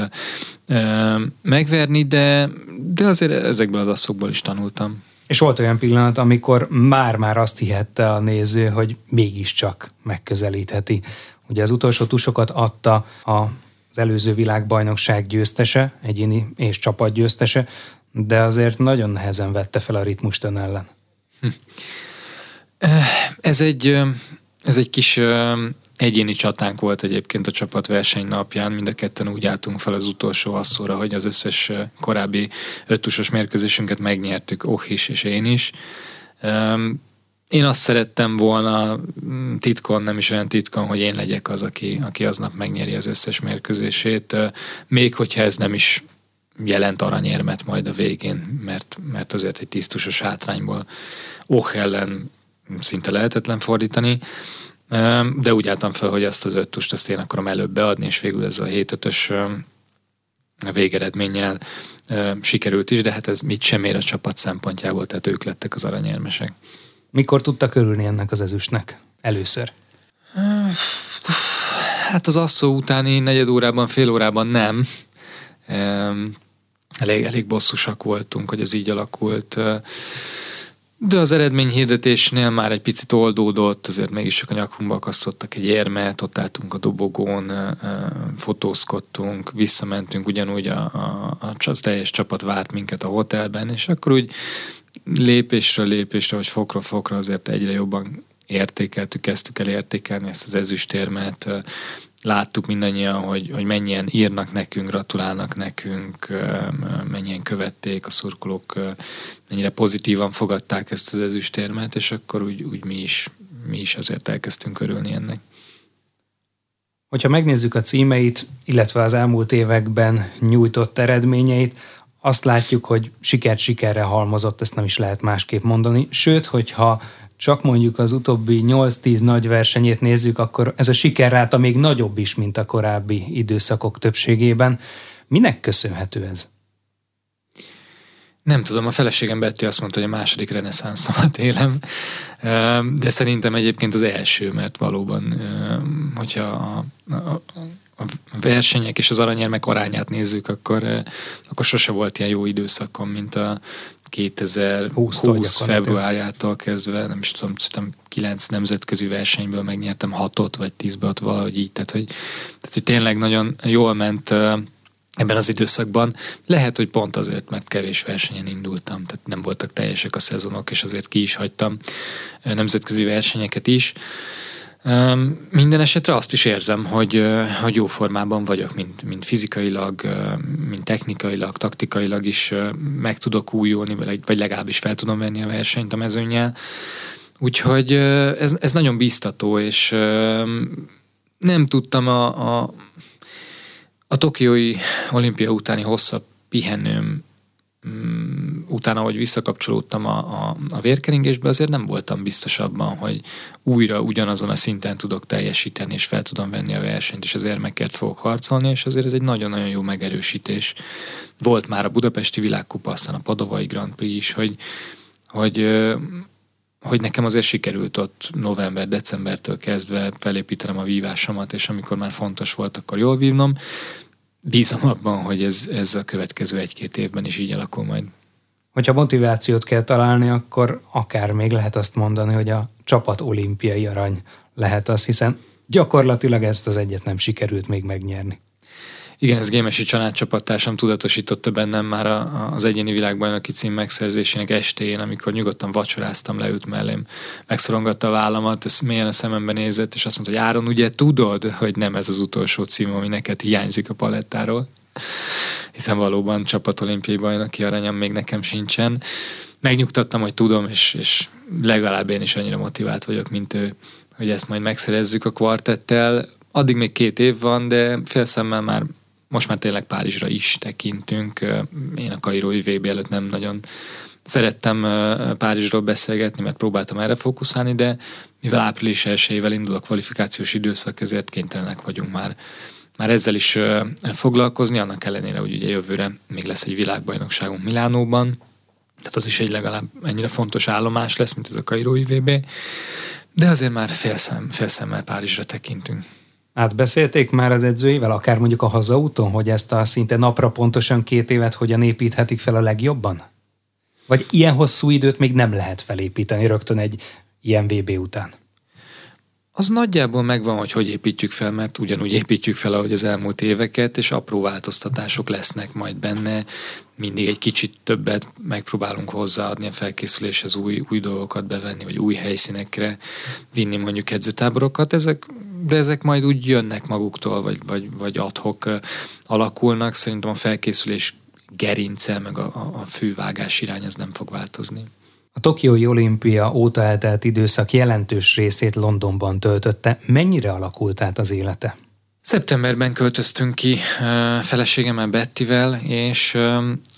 [1.42, 2.50] megverni, de,
[2.80, 5.04] de azért ezekből az asszokból is tanultam.
[5.28, 11.02] És volt olyan pillanat, amikor már-már azt hihette a néző, hogy mégiscsak megközelítheti.
[11.48, 13.44] Ugye az utolsó tusokat adta a
[13.98, 17.68] az előző világbajnokság győztese, egyéni és csapatgyőztese,
[18.12, 20.88] de azért nagyon nehezen vette fel a ritmust ön ellen.
[21.42, 21.48] Hm.
[23.42, 24.00] Ez egy,
[24.64, 25.20] ez egy kis
[25.96, 28.72] egyéni csatánk volt egyébként a csapatverseny napján.
[28.72, 32.50] Mind a ketten úgy álltunk fel az utolsó asszóra, hogy az összes korábbi
[32.88, 35.72] öttusos mérkőzésünket megnyertük, Oh is és én is.
[37.48, 42.00] Én azt szerettem volna mm, titkon, nem is olyan titkon, hogy én legyek az, aki,
[42.04, 44.36] aki aznap megnyeri az összes mérkőzését,
[44.88, 46.04] még hogyha ez nem is
[46.66, 50.88] jelent aranyérmet majd a végén, mert, mert azért egy tisztusos hátrányból
[51.48, 52.32] Oh ellen
[52.80, 54.20] szinte lehetetlen fordítani,
[55.40, 58.46] de úgy álltam fel, hogy ezt az öttust azt én akarom előbb beadni, és végül
[58.46, 59.32] ez a 7 ös
[60.74, 61.60] végeredménnyel
[62.42, 65.84] sikerült is, de hát ez mit sem ér a csapat szempontjából, tehát ők lettek az
[65.84, 66.54] aranyérmesek.
[67.10, 69.00] Mikor tudtak örülni ennek az ezüstnek?
[69.22, 69.72] Először.
[72.10, 74.88] Hát az asszó utáni negyed órában, fél órában nem.
[76.98, 79.60] Elég, elég bosszusak voltunk, hogy ez így alakult.
[81.00, 86.22] De az eredményhirdetésnél már egy picit oldódott, azért mégis csak a nyakunkba akasztottak egy érmet,
[86.22, 87.78] ott álltunk a dobogón,
[88.38, 94.12] fotózkodtunk, visszamentünk, ugyanúgy a, a, a, a teljes csapat várt minket a hotelben, és akkor
[94.12, 94.32] úgy
[95.16, 101.50] lépésről lépésre, vagy fokra fokra azért egyre jobban értékeltük, kezdtük el értékelni ezt az ezüstérmet,
[102.22, 106.28] láttuk mindannyian, hogy, hogy mennyien írnak nekünk, gratulálnak nekünk,
[107.08, 108.74] mennyien követték, a szurkolók
[109.50, 113.30] mennyire pozitívan fogadták ezt az ezüstérmet, és akkor úgy, úgy mi, is,
[113.68, 115.40] mi is azért elkezdtünk örülni ennek.
[117.10, 121.78] Hogyha megnézzük a címeit, illetve az elmúlt években nyújtott eredményeit,
[122.28, 126.08] azt látjuk, hogy sikert sikerre halmozott, ezt nem is lehet másképp mondani.
[126.10, 127.02] Sőt, hogyha
[127.38, 132.36] csak mondjuk az utóbbi 8-10 nagy versenyét nézzük, akkor ez a sikerráta még nagyobb is,
[132.36, 134.80] mint a korábbi időszakok többségében.
[135.28, 136.48] Minek köszönhető ez?
[138.44, 141.80] Nem tudom, a feleségem Betty azt mondta, hogy a második reneszánszomat élem,
[143.00, 145.42] de szerintem egyébként az első, mert valóban,
[146.16, 147.42] hogyha a, a,
[147.98, 148.04] a
[148.42, 151.04] versenyek és az aranyérmek arányát nézzük, akkor,
[151.50, 153.60] akkor sose volt ilyen jó időszakom, mint a
[154.10, 161.16] 2020 20 februárjától kezdve, nem is tudom, szerintem 9 nemzetközi versenyből megnyertem 6-ot, vagy 10-ből,
[161.22, 164.32] valahogy így, tehát hogy, tehát, hogy tényleg nagyon jól ment
[165.18, 166.16] ebben az időszakban.
[166.46, 170.84] Lehet, hogy pont azért, mert kevés versenyen indultam, tehát nem voltak teljesek a szezonok, és
[170.84, 171.78] azért ki is hagytam
[172.44, 173.94] nemzetközi versenyeket is.
[175.52, 177.26] Minden esetre azt is érzem, hogy,
[177.62, 180.02] hogy jó formában vagyok, mint, mint fizikailag,
[180.70, 182.54] mint technikailag, taktikailag is
[182.96, 186.56] meg tudok újulni, vagy legalábbis fel tudom venni a versenyt a mezőnyel.
[187.40, 189.90] Úgyhogy ez, ez nagyon biztató, és
[191.38, 192.74] nem tudtam a, a,
[194.08, 194.76] a Tokiói
[195.12, 197.24] olimpia utáni hosszabb pihenőm
[197.90, 203.22] Mm, utána, hogy visszakapcsolódtam a, a, a vérkeringésbe, azért nem voltam biztos abban, hogy
[203.64, 207.96] újra ugyanazon a szinten tudok teljesíteni, és fel tudom venni a versenyt, és az érmekért
[207.96, 210.74] fogok harcolni, és azért ez egy nagyon-nagyon jó megerősítés.
[211.40, 214.56] Volt már a Budapesti Világkupa, aztán a Padovai Grand Prix is, hogy,
[215.28, 215.86] hogy
[216.82, 222.78] hogy nekem azért sikerült ott november-decembertől kezdve felépítenem a vívásomat, és amikor már fontos volt,
[222.78, 223.54] akkor jól vívnom
[224.42, 228.04] bízom abban, hogy ez, ez a következő egy-két évben is így alakul majd.
[228.74, 234.22] Hogyha motivációt kell találni, akkor akár még lehet azt mondani, hogy a csapat olimpiai arany
[234.56, 238.40] lehet az, hiszen gyakorlatilag ezt az egyet nem sikerült még megnyerni.
[239.20, 245.34] Igen, ez Gémesi családcsapattársam tudatosította bennem már a, az egyéni világbajnoki cím megszerzésének estéjén, amikor
[245.34, 247.06] nyugodtan vacsoráztam, leült mellém,
[247.48, 251.52] megszorongatta a vállamat, ez mélyen a szemembe nézett, és azt mondta, hogy Áron, ugye tudod,
[251.52, 254.68] hogy nem ez az utolsó cím, ami neked hiányzik a palettáról?
[255.72, 259.02] Hiszen valóban csapatolimpiai bajnoki aranyam még nekem sincsen.
[259.60, 261.28] Megnyugtattam, hogy tudom, és, és
[261.62, 263.74] legalább én is annyira motivált vagyok, mint ő,
[264.16, 266.26] hogy ezt majd megszerezzük a kvartettel.
[266.52, 268.84] Addig még két év van, de félszemmel már
[269.28, 271.40] most már tényleg Párizsra is tekintünk.
[271.96, 273.60] Én a Kairói VB előtt nem nagyon
[274.24, 274.82] szerettem
[275.38, 277.98] Párizsról beszélgetni, mert próbáltam erre fókuszálni, de
[278.42, 282.36] mivel április 1 indul a kvalifikációs időszak, ezért kénytelenek vagyunk már
[282.98, 283.58] már ezzel is
[284.14, 288.38] foglalkozni, annak ellenére, hogy ugye jövőre még lesz egy világbajnokságunk Milánóban,
[288.98, 292.32] tehát az is egy legalább ennyire fontos állomás lesz, mint ez a Kairói VB,
[293.34, 296.04] de azért már félszem, félszemmel Párizsra tekintünk.
[296.58, 301.30] Átbeszélték már az edzőivel, akár mondjuk a hazaúton, hogy ezt a szinte napra pontosan két
[301.30, 303.24] évet hogyan építhetik fel a legjobban?
[304.08, 307.02] Vagy ilyen hosszú időt még nem lehet felépíteni rögtön egy
[307.42, 308.34] ilyen VB után?
[309.60, 313.98] Az nagyjából megvan, hogy hogy építjük fel, mert ugyanúgy építjük fel, ahogy az elmúlt éveket,
[313.98, 316.46] és apró változtatások lesznek majd benne.
[316.98, 322.98] Mindig egy kicsit többet megpróbálunk hozzáadni a felkészüléshez, új, új dolgokat bevenni, vagy új helyszínekre
[323.54, 324.94] vinni mondjuk edzőtáborokat.
[324.94, 325.26] Ezek
[325.68, 328.70] de ezek majd úgy jönnek maguktól, vagy, vagy, vagy adhok
[329.24, 329.96] alakulnak.
[329.96, 331.16] Szerintem a felkészülés
[331.56, 334.84] gerince, meg a, a fővágás irány az nem fog változni.
[335.38, 340.00] A Tokiói olimpia óta eltelt időszak jelentős részét Londonban töltötte.
[340.06, 341.78] Mennyire alakult át az élete?
[342.22, 343.78] Szeptemberben költöztünk ki
[344.42, 346.38] feleségemmel Bettivel, és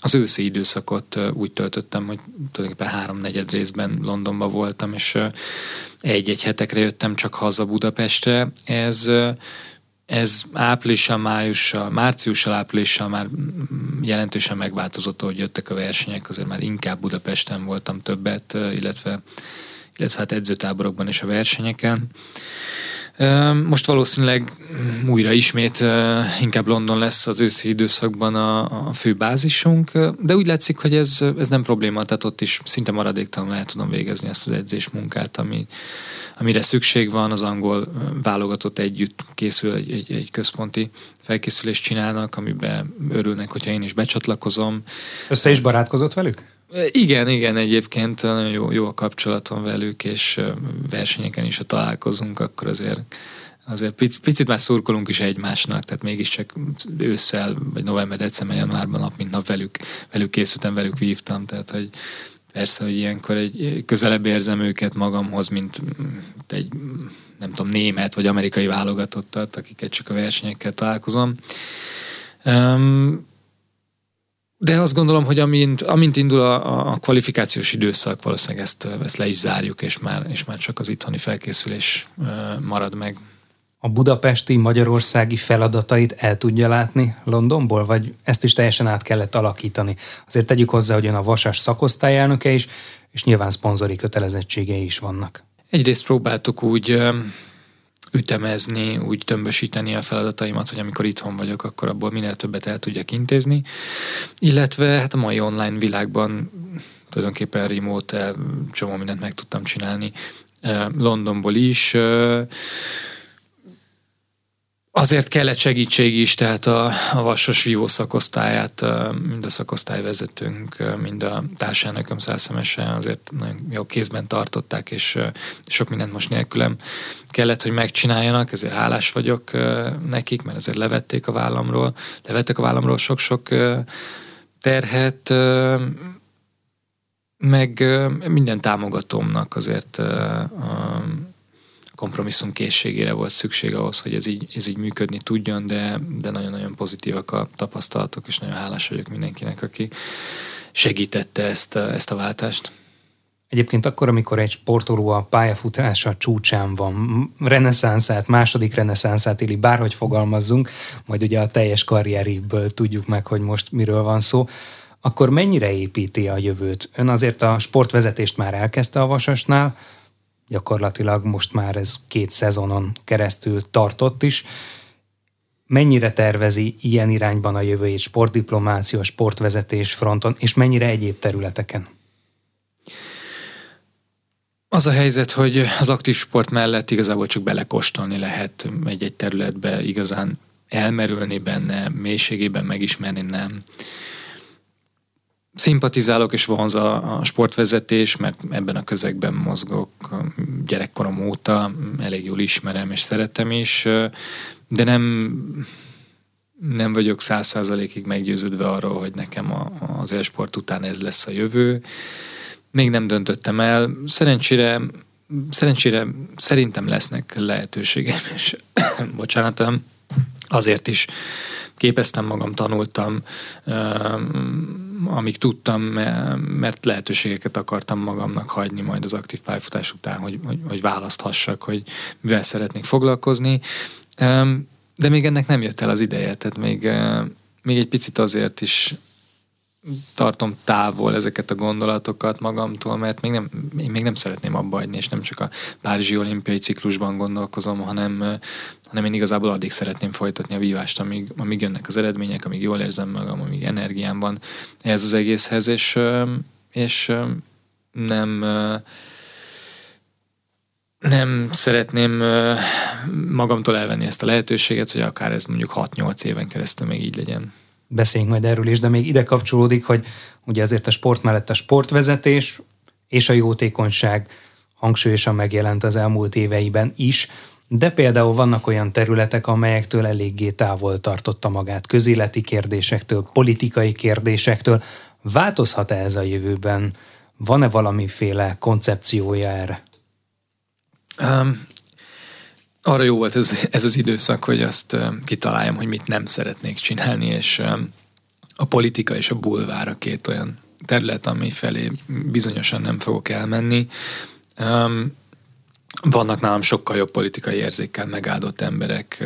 [0.00, 2.18] az őszi időszakot úgy töltöttem, hogy
[2.52, 5.18] tulajdonképpen három-negyed részben Londonban voltam, és
[6.00, 8.52] egy-egy hetekre jöttem csak haza Budapestre.
[8.64, 9.10] Ez
[10.10, 13.26] ez áprilissal, májussal, márciussal, áprilissal már
[14.00, 19.22] jelentősen megváltozott, hogy jöttek a versenyek, azért már inkább Budapesten voltam többet, illetve,
[19.96, 22.06] illetve hát edzőtáborokban és a versenyeken.
[23.66, 24.52] Most valószínűleg
[25.08, 25.84] újra ismét
[26.40, 31.24] inkább London lesz az őszi időszakban a, a fő bázisunk, de úgy látszik, hogy ez,
[31.38, 35.36] ez nem probléma, tehát ott is szinte maradéktalanul el tudom végezni ezt az edzés munkát,
[35.36, 35.66] ami,
[36.38, 37.88] amire szükség van, az angol
[38.22, 44.82] válogatott együtt készül egy, egy, egy központi felkészülést csinálnak, amiben örülnek, hogyha én is becsatlakozom.
[45.28, 46.42] Össze is barátkozott velük?
[46.90, 50.40] Igen, igen, egyébként nagyon jó, jó a kapcsolatom velük, és
[50.90, 53.14] versenyeken is, ha találkozunk, akkor azért
[53.66, 56.52] azért picit, picit már szurkolunk is egymásnak, tehát mégiscsak
[56.98, 59.76] ősszel, vagy november, december, januárban nap mint nap velük,
[60.12, 61.88] velük készültem, velük vívtam, tehát hogy
[62.52, 65.82] persze, hogy ilyenkor egy közelebb érzem őket magamhoz, mint
[66.48, 66.68] egy,
[67.38, 71.34] nem tudom, német vagy amerikai válogatottat, akiket csak a versenyekkel találkozom.
[74.62, 79.26] De azt gondolom, hogy amint, amint indul a, a kvalifikációs időszak, valószínűleg ezt, ezt le
[79.26, 82.08] is zárjuk, és már, és már csak az itthoni felkészülés
[82.60, 83.16] marad meg.
[83.78, 89.96] A budapesti, magyarországi feladatait el tudja látni Londonból, vagy ezt is teljesen át kellett alakítani?
[90.26, 92.68] Azért tegyük hozzá, hogy ön a Vasas szakosztályelnöke is,
[93.10, 95.44] és nyilván szponzori kötelezettségei is vannak.
[95.70, 96.98] Egyrészt próbáltuk úgy
[98.12, 103.10] ütemezni, úgy tömbösíteni a feladataimat, hogy amikor itthon vagyok, akkor abból minél többet el tudjak
[103.10, 103.62] intézni.
[104.38, 106.50] Illetve hát a mai online világban
[107.08, 108.34] tulajdonképpen remote
[108.72, 110.12] csomó mindent meg tudtam csinálni.
[110.96, 111.96] Londonból is
[114.92, 118.84] Azért kellett segítség is, tehát a, a Vasas Vívó szakosztályát,
[119.28, 125.18] mind a szakosztályvezetőnk, mind a társelnököm százszemese azért nagyon jó kézben tartották, és
[125.66, 126.76] sok mindent most nélkülem
[127.28, 129.50] kellett, hogy megcsináljanak, ezért hálás vagyok
[130.08, 131.94] nekik, mert ezért levették a vállamról,
[132.26, 133.48] levettek a vállamról sok-sok
[134.60, 135.34] terhet,
[137.38, 137.84] meg
[138.26, 140.02] minden támogatómnak azért
[142.00, 146.74] kompromisszum készségére volt szükség ahhoz, hogy ez így, ez így működni tudjon, de, de nagyon-nagyon
[146.74, 149.90] pozitívak a tapasztalatok, és nagyon hálás vagyok mindenkinek, aki
[150.72, 152.72] segítette ezt, ezt a váltást.
[153.48, 156.94] Egyébként akkor, amikor egy sportoló a pályafutása csúcsán van,
[157.38, 160.70] reneszánszát, második reneszánszát éli, bárhogy fogalmazzunk,
[161.06, 164.48] majd ugye a teljes karrieréből tudjuk meg, hogy most miről van szó,
[165.00, 166.90] akkor mennyire építi a jövőt?
[166.94, 169.76] Ön azért a sportvezetést már elkezdte a Vasasnál,
[170.50, 174.44] gyakorlatilag most már ez két szezonon keresztül tartott is.
[175.66, 181.88] Mennyire tervezi ilyen irányban a jövőjét sportdiplomácia, sportvezetés fronton, és mennyire egyéb területeken?
[184.68, 190.38] Az a helyzet, hogy az aktív sport mellett igazából csak belekóstolni lehet egy-egy területbe, igazán
[190.68, 193.62] elmerülni benne, mélységében megismerni nem
[195.60, 199.90] szimpatizálok és vonz a, a sportvezetés, mert ebben a közegben mozgok
[200.66, 203.86] gyerekkorom óta, elég jól ismerem és szeretem is,
[204.68, 205.32] de nem,
[206.60, 211.30] nem vagyok száz százalékig meggyőződve arról, hogy nekem a, az élsport után ez lesz a
[211.30, 211.82] jövő.
[212.70, 213.90] Még nem döntöttem el.
[214.06, 214.80] Szerencsére,
[215.50, 216.06] szerencsére
[216.36, 218.56] szerintem lesznek lehetőségem, és
[219.16, 219.62] bocsánat,
[220.48, 221.06] azért is
[221.76, 223.22] képeztem magam, tanultam,
[225.04, 225.82] amíg tudtam,
[226.38, 231.82] mert lehetőségeket akartam magamnak hagyni majd az aktív pályafutás után, hogy, hogy, hogy választhassak, hogy
[232.20, 233.60] mivel szeretnék foglalkozni.
[234.96, 236.90] De még ennek nem jött el az ideje, tehát még,
[237.62, 238.94] még egy picit azért is
[240.14, 244.96] tartom távol ezeket a gondolatokat magamtól, mert még nem, én még nem szeretném abba hagyni,
[244.96, 248.38] és nem csak a Párizsi olimpiai ciklusban gondolkozom, hanem,
[248.90, 252.80] hanem én igazából addig szeretném folytatni a vívást, amíg, amíg jönnek az eredmények, amíg jól
[252.80, 254.38] érzem magam, amíg energiám van
[254.80, 255.98] ez az egészhez, és,
[256.70, 257.12] és
[257.92, 258.44] nem
[260.98, 262.22] nem szeretném
[263.28, 267.52] magamtól elvenni ezt a lehetőséget, hogy akár ez mondjuk 6-8 éven keresztül még így legyen.
[267.86, 270.06] Beszéljünk majd erről is, de még ide kapcsolódik, hogy
[270.44, 272.60] ugye azért a sport mellett a sportvezetés
[273.08, 274.28] és a jótékonyság
[274.74, 277.28] hangsúlyosan megjelent az elmúlt éveiben is,
[277.72, 284.82] de például vannak olyan területek, amelyektől eléggé távol tartotta magát közéleti kérdésektől, politikai kérdésektől.
[285.22, 286.92] Változhat-e ez a jövőben?
[287.36, 289.82] Van-e valamiféle koncepciója erre?
[291.22, 291.66] Um,
[292.82, 297.26] arra jó volt ez, ez az időszak, hogy azt kitaláljam, hogy mit nem szeretnék csinálni,
[297.26, 297.62] és
[298.56, 303.88] a politika és a bulvár a két olyan terület, ami felé bizonyosan nem fogok elmenni.
[306.02, 309.24] Vannak nálam sokkal jobb politikai érzékkel megáldott emberek,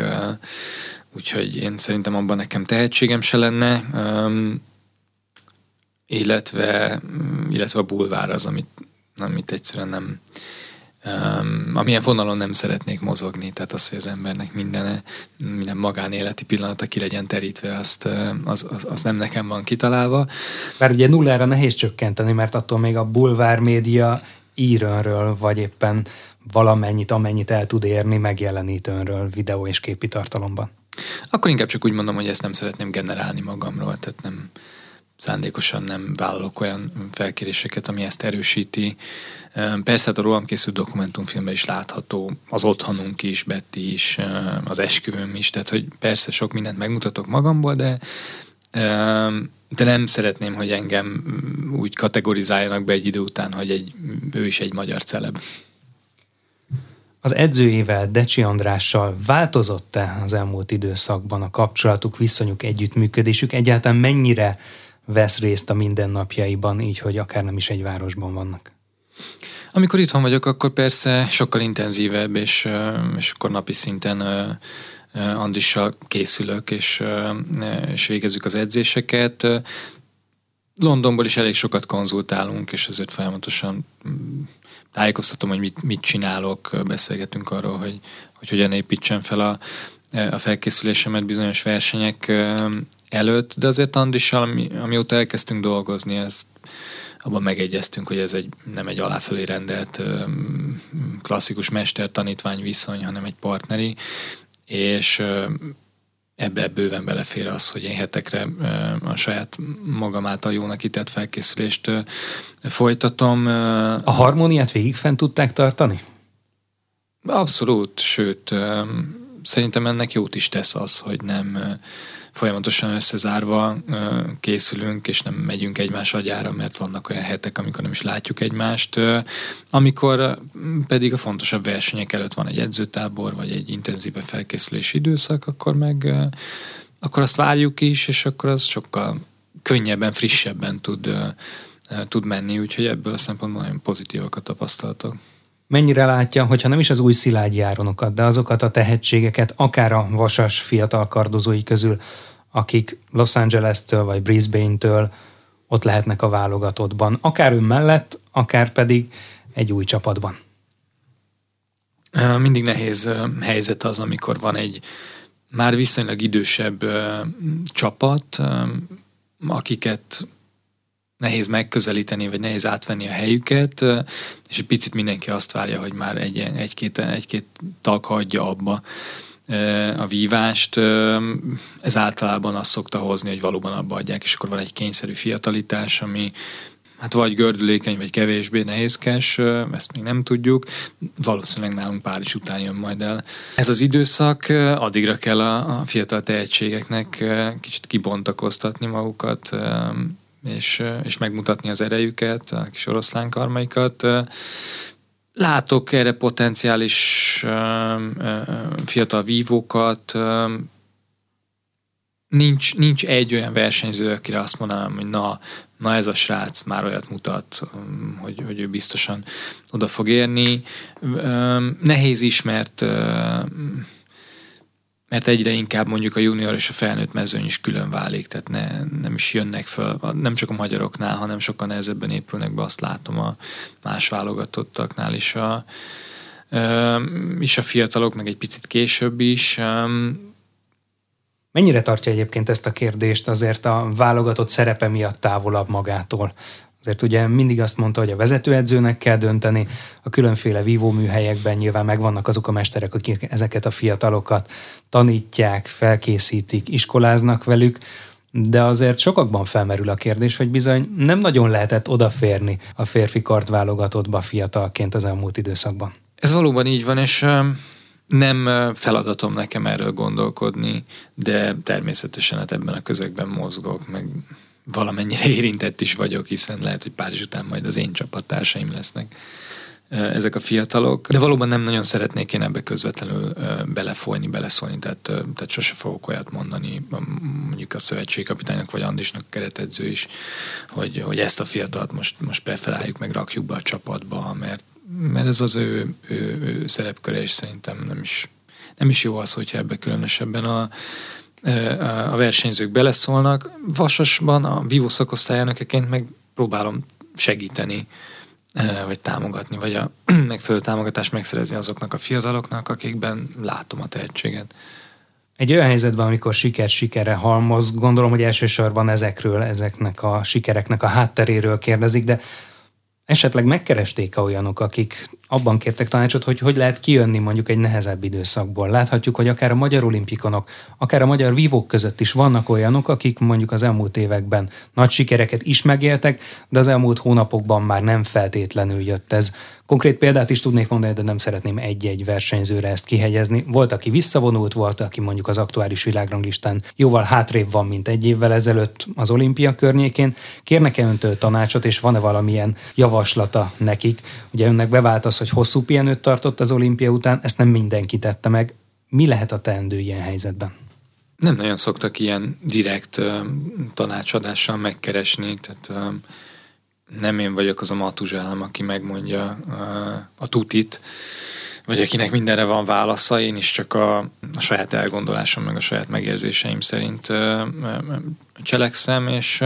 [1.13, 3.83] úgyhogy én szerintem abban nekem tehetségem se lenne,
[6.07, 7.01] illetve,
[7.51, 8.69] illetve a bulvár az, amit,
[9.17, 10.21] amit egyszerűen nem,
[11.75, 15.03] amilyen vonalon nem szeretnék mozogni, tehát az, hogy az embernek minden,
[15.37, 18.09] minden magánéleti pillanata ki legyen terítve, azt,
[18.45, 20.27] az, az, az nem nekem van kitalálva.
[20.79, 24.21] Bár ugye nullára nehéz csökkenteni, mert attól még a bulvár média
[24.55, 26.07] ír önről, vagy éppen
[26.53, 30.71] valamennyit, amennyit el tud érni, megjelenít önről videó és képi tartalomban.
[31.31, 34.51] Akkor inkább csak úgy mondom, hogy ezt nem szeretném generálni magamról, tehát nem,
[35.17, 38.97] szándékosan nem vállalok olyan felkéréseket, ami ezt erősíti.
[39.85, 44.19] Persze hát a rólam készült dokumentumfilmben is látható, az otthonunk is, Betty is,
[44.65, 47.99] az esküvőm is, tehát hogy persze sok mindent megmutatok magamból, de
[49.69, 51.25] de nem szeretném, hogy engem
[51.77, 53.93] úgy kategorizáljanak be egy idő után, hogy egy,
[54.33, 55.39] ő is egy magyar celeb.
[57.25, 63.53] Az edzőjével, Decsi Andrással változott-e az elmúlt időszakban a kapcsolatuk, viszonyuk, együttműködésük?
[63.53, 64.59] Egyáltalán mennyire
[65.05, 68.73] vesz részt a mindennapjaiban, így, hogy akár nem is egy városban vannak?
[69.73, 72.69] Amikor itthon vagyok, akkor persze sokkal intenzívebb, és,
[73.17, 74.21] és akkor napi szinten
[75.15, 77.03] Andrissal készülök, és,
[77.93, 79.47] és végezzük az edzéseket.
[80.81, 84.41] Londonból is elég sokat konzultálunk, és ezért folyamatosan mm,
[84.95, 88.01] tájékoztatom, hogy mit, mit csinálok, beszélgetünk arról, hogy,
[88.33, 89.59] hogy hogyan építsen fel a,
[90.31, 92.33] a felkészülésemet bizonyos versenyek
[93.09, 96.47] előtt, de azért Andrissal, ami, amióta elkezdtünk dolgozni, ezt
[97.19, 100.03] abban megegyeztünk, hogy ez egy, nem egy aláfölé rendelt
[101.23, 103.97] klasszikus mester-tanítvány viszony, hanem egy partneri,
[104.67, 105.23] és
[106.37, 108.47] ebbe bőven belefér az, hogy én hetekre
[109.05, 111.91] a saját magam által jónak kitett felkészülést
[112.63, 113.47] folytatom.
[114.05, 116.03] A harmóniát végig fent tudták tartani?
[117.27, 118.51] Abszolút, sőt,
[119.43, 121.79] szerintem ennek jót is tesz az, hogy nem
[122.35, 123.77] folyamatosan összezárva
[124.41, 129.01] készülünk, és nem megyünk egymás agyára, mert vannak olyan hetek, amikor nem is látjuk egymást.
[129.71, 130.39] Amikor
[130.87, 136.15] pedig a fontosabb versenyek előtt van egy edzőtábor, vagy egy intenzíve felkészülési időszak, akkor meg
[137.01, 139.19] akkor azt várjuk is, és akkor az sokkal
[139.63, 141.11] könnyebben, frissebben tud,
[142.09, 145.15] tud menni, úgyhogy ebből a szempontból nagyon pozitívak a tapasztalatok
[145.67, 150.09] mennyire látja, hogyha nem is az új szilágyi áronokat, de azokat a tehetségeket, akár a
[150.11, 152.01] vasas fiatal kardozói közül,
[152.51, 155.13] akik Los Angeles-től vagy Brisbane-től
[155.69, 159.13] ott lehetnek a válogatottban, akár ön mellett, akár pedig
[159.53, 160.39] egy új csapatban.
[162.39, 163.11] Mindig nehéz
[163.41, 164.81] helyzet az, amikor van egy
[165.51, 166.85] már viszonylag idősebb
[167.65, 168.41] csapat,
[169.47, 170.29] akiket
[171.25, 173.85] nehéz megközelíteni, vagy nehéz átvenni a helyüket,
[174.49, 177.47] és egy picit mindenki azt várja, hogy már egy, egy-két, egy-két
[177.81, 178.83] tag hagyja abba
[179.97, 180.77] a vívást.
[181.81, 186.03] Ez általában azt szokta hozni, hogy valóban abba adják, és akkor van egy kényszerű fiatalitás,
[186.03, 186.33] ami
[186.99, 189.39] hát vagy gördülékeny, vagy kevésbé nehézkes,
[189.73, 190.65] ezt még nem tudjuk.
[191.23, 193.25] Valószínűleg nálunk Párizs után jön majd el.
[193.57, 194.47] Ez az időszak,
[194.77, 197.25] addigra kell a, a fiatal tehetségeknek
[197.61, 199.51] kicsit kibontakoztatni magukat,
[200.49, 204.07] és, és megmutatni az erejüket, a kis oroszlán karmaikat.
[205.33, 207.45] Látok erre potenciális
[208.85, 210.15] fiatal vívókat,
[212.29, 215.39] nincs, nincs egy olyan versenyző, akire azt mondanám, hogy na,
[215.79, 217.63] na ez a srác már olyat mutat,
[218.19, 219.25] hogy, hogy ő biztosan
[219.73, 220.63] oda fog érni.
[221.83, 222.85] Nehéz is, mert
[225.15, 228.99] mert egyre inkább mondjuk a junior és a felnőtt mezőny is külön válik, tehát ne,
[229.01, 233.19] nem is jönnek föl, nem csak a magyaroknál, hanem sokkal nehezebben épülnek be, azt látom
[233.19, 233.37] a
[233.83, 235.65] más válogatottaknál is a,
[237.41, 239.61] is a fiatalok, meg egy picit később is.
[241.53, 246.33] Mennyire tartja egyébként ezt a kérdést azért a válogatott szerepe miatt távolabb magától?
[246.81, 249.69] Azért ugye mindig azt mondta, hogy a vezetőedzőnek kell dönteni,
[250.03, 254.51] a különféle vívóműhelyekben nyilván megvannak azok a mesterek, akik ezeket a fiatalokat
[254.95, 257.79] tanítják, felkészítik, iskoláznak velük,
[258.31, 264.21] de azért sokakban felmerül a kérdés, hogy bizony nem nagyon lehetett odaférni a férfi kartválogatottba
[264.21, 265.95] fiatalként az elmúlt időszakban.
[266.15, 267.27] Ez valóban így van, és
[268.07, 270.85] nem feladatom nekem erről gondolkodni,
[271.15, 274.07] de természetesen hát ebben a közegben mozgok, meg
[274.65, 279.15] valamennyire érintett is vagyok, hiszen lehet, hogy Párizs után majd az én csapattársaim lesznek
[279.95, 283.33] ezek a fiatalok, de valóban nem nagyon szeretnék én ebbe közvetlenül
[283.67, 286.87] belefolyni, beleszólni, tehát, tehát sose fogok olyat mondani,
[287.47, 290.09] mondjuk a szövetségkapitánynak vagy Andisnak a keretedző is,
[290.69, 294.65] hogy, hogy ezt a fiatalt most, most preferáljuk, meg rakjuk be a csapatba, mert,
[294.99, 298.29] mert ez az ő, ő, ő szerepköre, és szerintem nem is,
[298.77, 300.69] nem is jó az, hogyha ebbe különösebben a,
[302.13, 303.51] a versenyzők beleszólnak.
[303.67, 306.85] Vasasban a vívó szakosztályánakeként meg próbálom
[307.15, 307.87] segíteni,
[308.87, 309.91] vagy támogatni, vagy a
[310.29, 314.55] megfelelő támogatást megszerezni azoknak a fiataloknak, akikben látom a tehetséget.
[315.37, 320.87] Egy olyan helyzetben, amikor siker sikerre halmoz, gondolom, hogy elsősorban ezekről, ezeknek a sikereknek a
[320.87, 322.21] hátteréről kérdezik, de
[323.05, 328.69] esetleg megkeresték-e olyanok, akik abban kértek tanácsot, hogy hogy lehet kijönni mondjuk egy nehezebb időszakból.
[328.69, 330.49] Láthatjuk, hogy akár a magyar olimpikonok,
[330.79, 335.43] akár a magyar vívók között is vannak olyanok, akik mondjuk az elmúlt években nagy sikereket
[335.43, 339.35] is megéltek, de az elmúlt hónapokban már nem feltétlenül jött ez.
[339.67, 343.45] Konkrét példát is tudnék mondani, de nem szeretném egy-egy versenyzőre ezt kihegyezni.
[343.47, 348.33] Volt, aki visszavonult, volt, aki mondjuk az aktuális világranglistán jóval hátrébb van, mint egy évvel
[348.33, 350.17] ezelőtt az olimpia környékén.
[350.43, 354.01] Kérnek-e öntől tanácsot, és van-e valamilyen javaslata nekik?
[354.31, 358.29] Ugye önnek bevált az, hogy hosszú pihenőt tartott az olimpia után, ezt nem mindenki tette
[358.29, 358.55] meg.
[358.89, 360.53] Mi lehet a teendő ilyen helyzetben?
[361.17, 363.27] Nem nagyon szoktak ilyen direkt uh,
[363.75, 365.95] tanácsadással megkeresni, tehát uh,
[367.01, 369.39] nem én vagyok az a matuzsállam, aki megmondja
[370.19, 370.81] a, tutit,
[371.67, 373.99] vagy akinek mindenre van válasza, én is csak a,
[374.35, 377.13] a saját elgondolásom, meg a saját megérzéseim szerint
[378.43, 379.45] cselekszem, és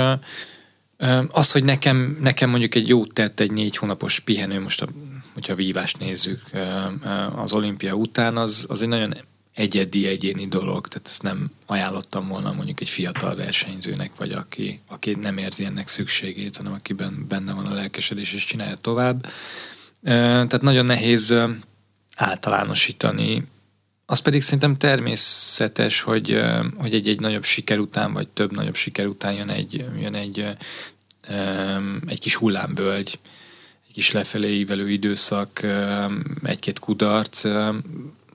[1.28, 4.86] az, hogy nekem, nekem mondjuk egy jót tett egy négy hónapos pihenő, most a,
[5.34, 6.41] hogyha vívást nézzük
[7.36, 9.14] az olimpia után, az, az egy nagyon
[9.59, 15.14] egyedi, egyéni dolog, tehát ezt nem ajánlottam volna mondjuk egy fiatal versenyzőnek, vagy aki, aki
[15.20, 19.26] nem érzi ennek szükségét, hanem akiben benne van a lelkesedés és csinálja tovább.
[20.02, 21.34] Tehát nagyon nehéz
[22.16, 23.46] általánosítani.
[24.06, 26.40] Az pedig szerintem természetes, hogy,
[26.76, 30.46] hogy egy-egy nagyobb siker után, vagy több nagyobb siker után jön egy, jön egy,
[32.06, 33.18] egy kis hullámvölgy,
[33.86, 35.66] egy kis lefelé ívelő időszak,
[36.42, 37.44] egy-két kudarc,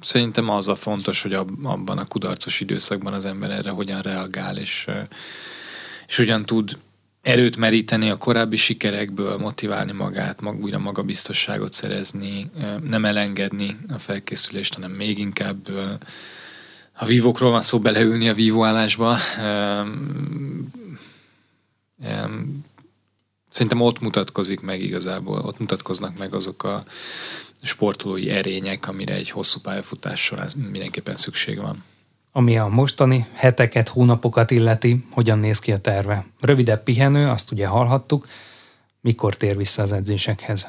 [0.03, 4.87] szerintem az a fontos, hogy abban a kudarcos időszakban az ember erre hogyan reagál, és,
[6.07, 6.77] és hogyan tud
[7.21, 12.49] erőt meríteni a korábbi sikerekből, motiválni magát, mag, újra magabiztosságot szerezni,
[12.83, 15.69] nem elengedni a felkészülést, hanem még inkább
[16.93, 19.17] a vívókról van szó, beleülni a vívóállásba.
[23.53, 26.83] Szerintem ott mutatkozik meg igazából, ott mutatkoznak meg azok a
[27.61, 31.83] sportolói erények, amire egy hosszú pályafutás során mindenképpen szükség van.
[32.31, 36.25] Ami a mostani heteket, hónapokat illeti, hogyan néz ki a terve?
[36.39, 38.27] Rövidebb pihenő, azt ugye hallhattuk,
[39.01, 40.67] mikor tér vissza az edzésekhez?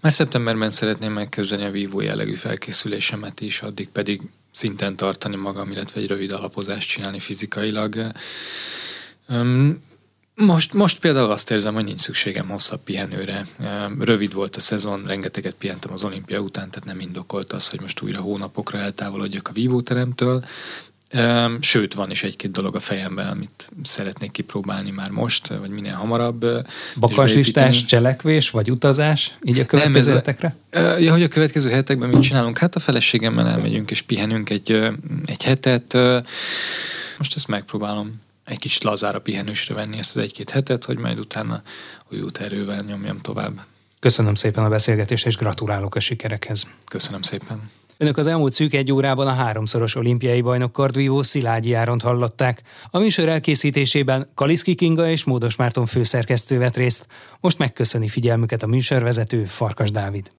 [0.00, 4.20] Már szeptemberben szeretném megkezdeni a vívó jellegű felkészülésemet is, addig pedig
[4.52, 8.12] szinten tartani magam, illetve egy rövid alapozást csinálni fizikailag.
[10.34, 13.46] Most, most például azt érzem, hogy nincs szükségem hosszabb pihenőre.
[13.98, 18.02] Rövid volt a szezon, rengeteget pihentem az olimpia után, tehát nem indokolt az, hogy most
[18.02, 20.44] újra hónapokra eltávolodjak a vívóteremtől.
[21.60, 26.46] Sőt, van is egy-két dolog a fejemben, amit szeretnék kipróbálni már most, vagy minél hamarabb.
[26.96, 30.56] Bakaslistás, cselekvés, vagy utazás, így a következő Nem, hetekre?
[31.00, 32.58] Ja, hogy a következő hetekben mit csinálunk?
[32.58, 34.70] Hát a feleségemmel elmegyünk és pihenünk egy,
[35.24, 35.92] egy hetet.
[37.18, 41.62] Most ezt megpróbálom egy kicsit lazára pihenősre venni ezt az egy-két hetet, hogy majd utána
[42.10, 43.60] új erővel nyomjam tovább.
[44.00, 46.70] Köszönöm szépen a beszélgetést, és gratulálok a sikerekhez.
[46.84, 47.70] Köszönöm szépen.
[47.96, 52.62] Önök az elmúlt szűk egy órában a háromszoros olimpiai bajnok kardvívó Szilágyi Áront hallották.
[52.90, 57.06] A műsor elkészítésében Kaliszki Kinga és Módos Márton főszerkesztő vett részt.
[57.40, 60.32] Most megköszöni figyelmüket a műsorvezető Farkas Dávid.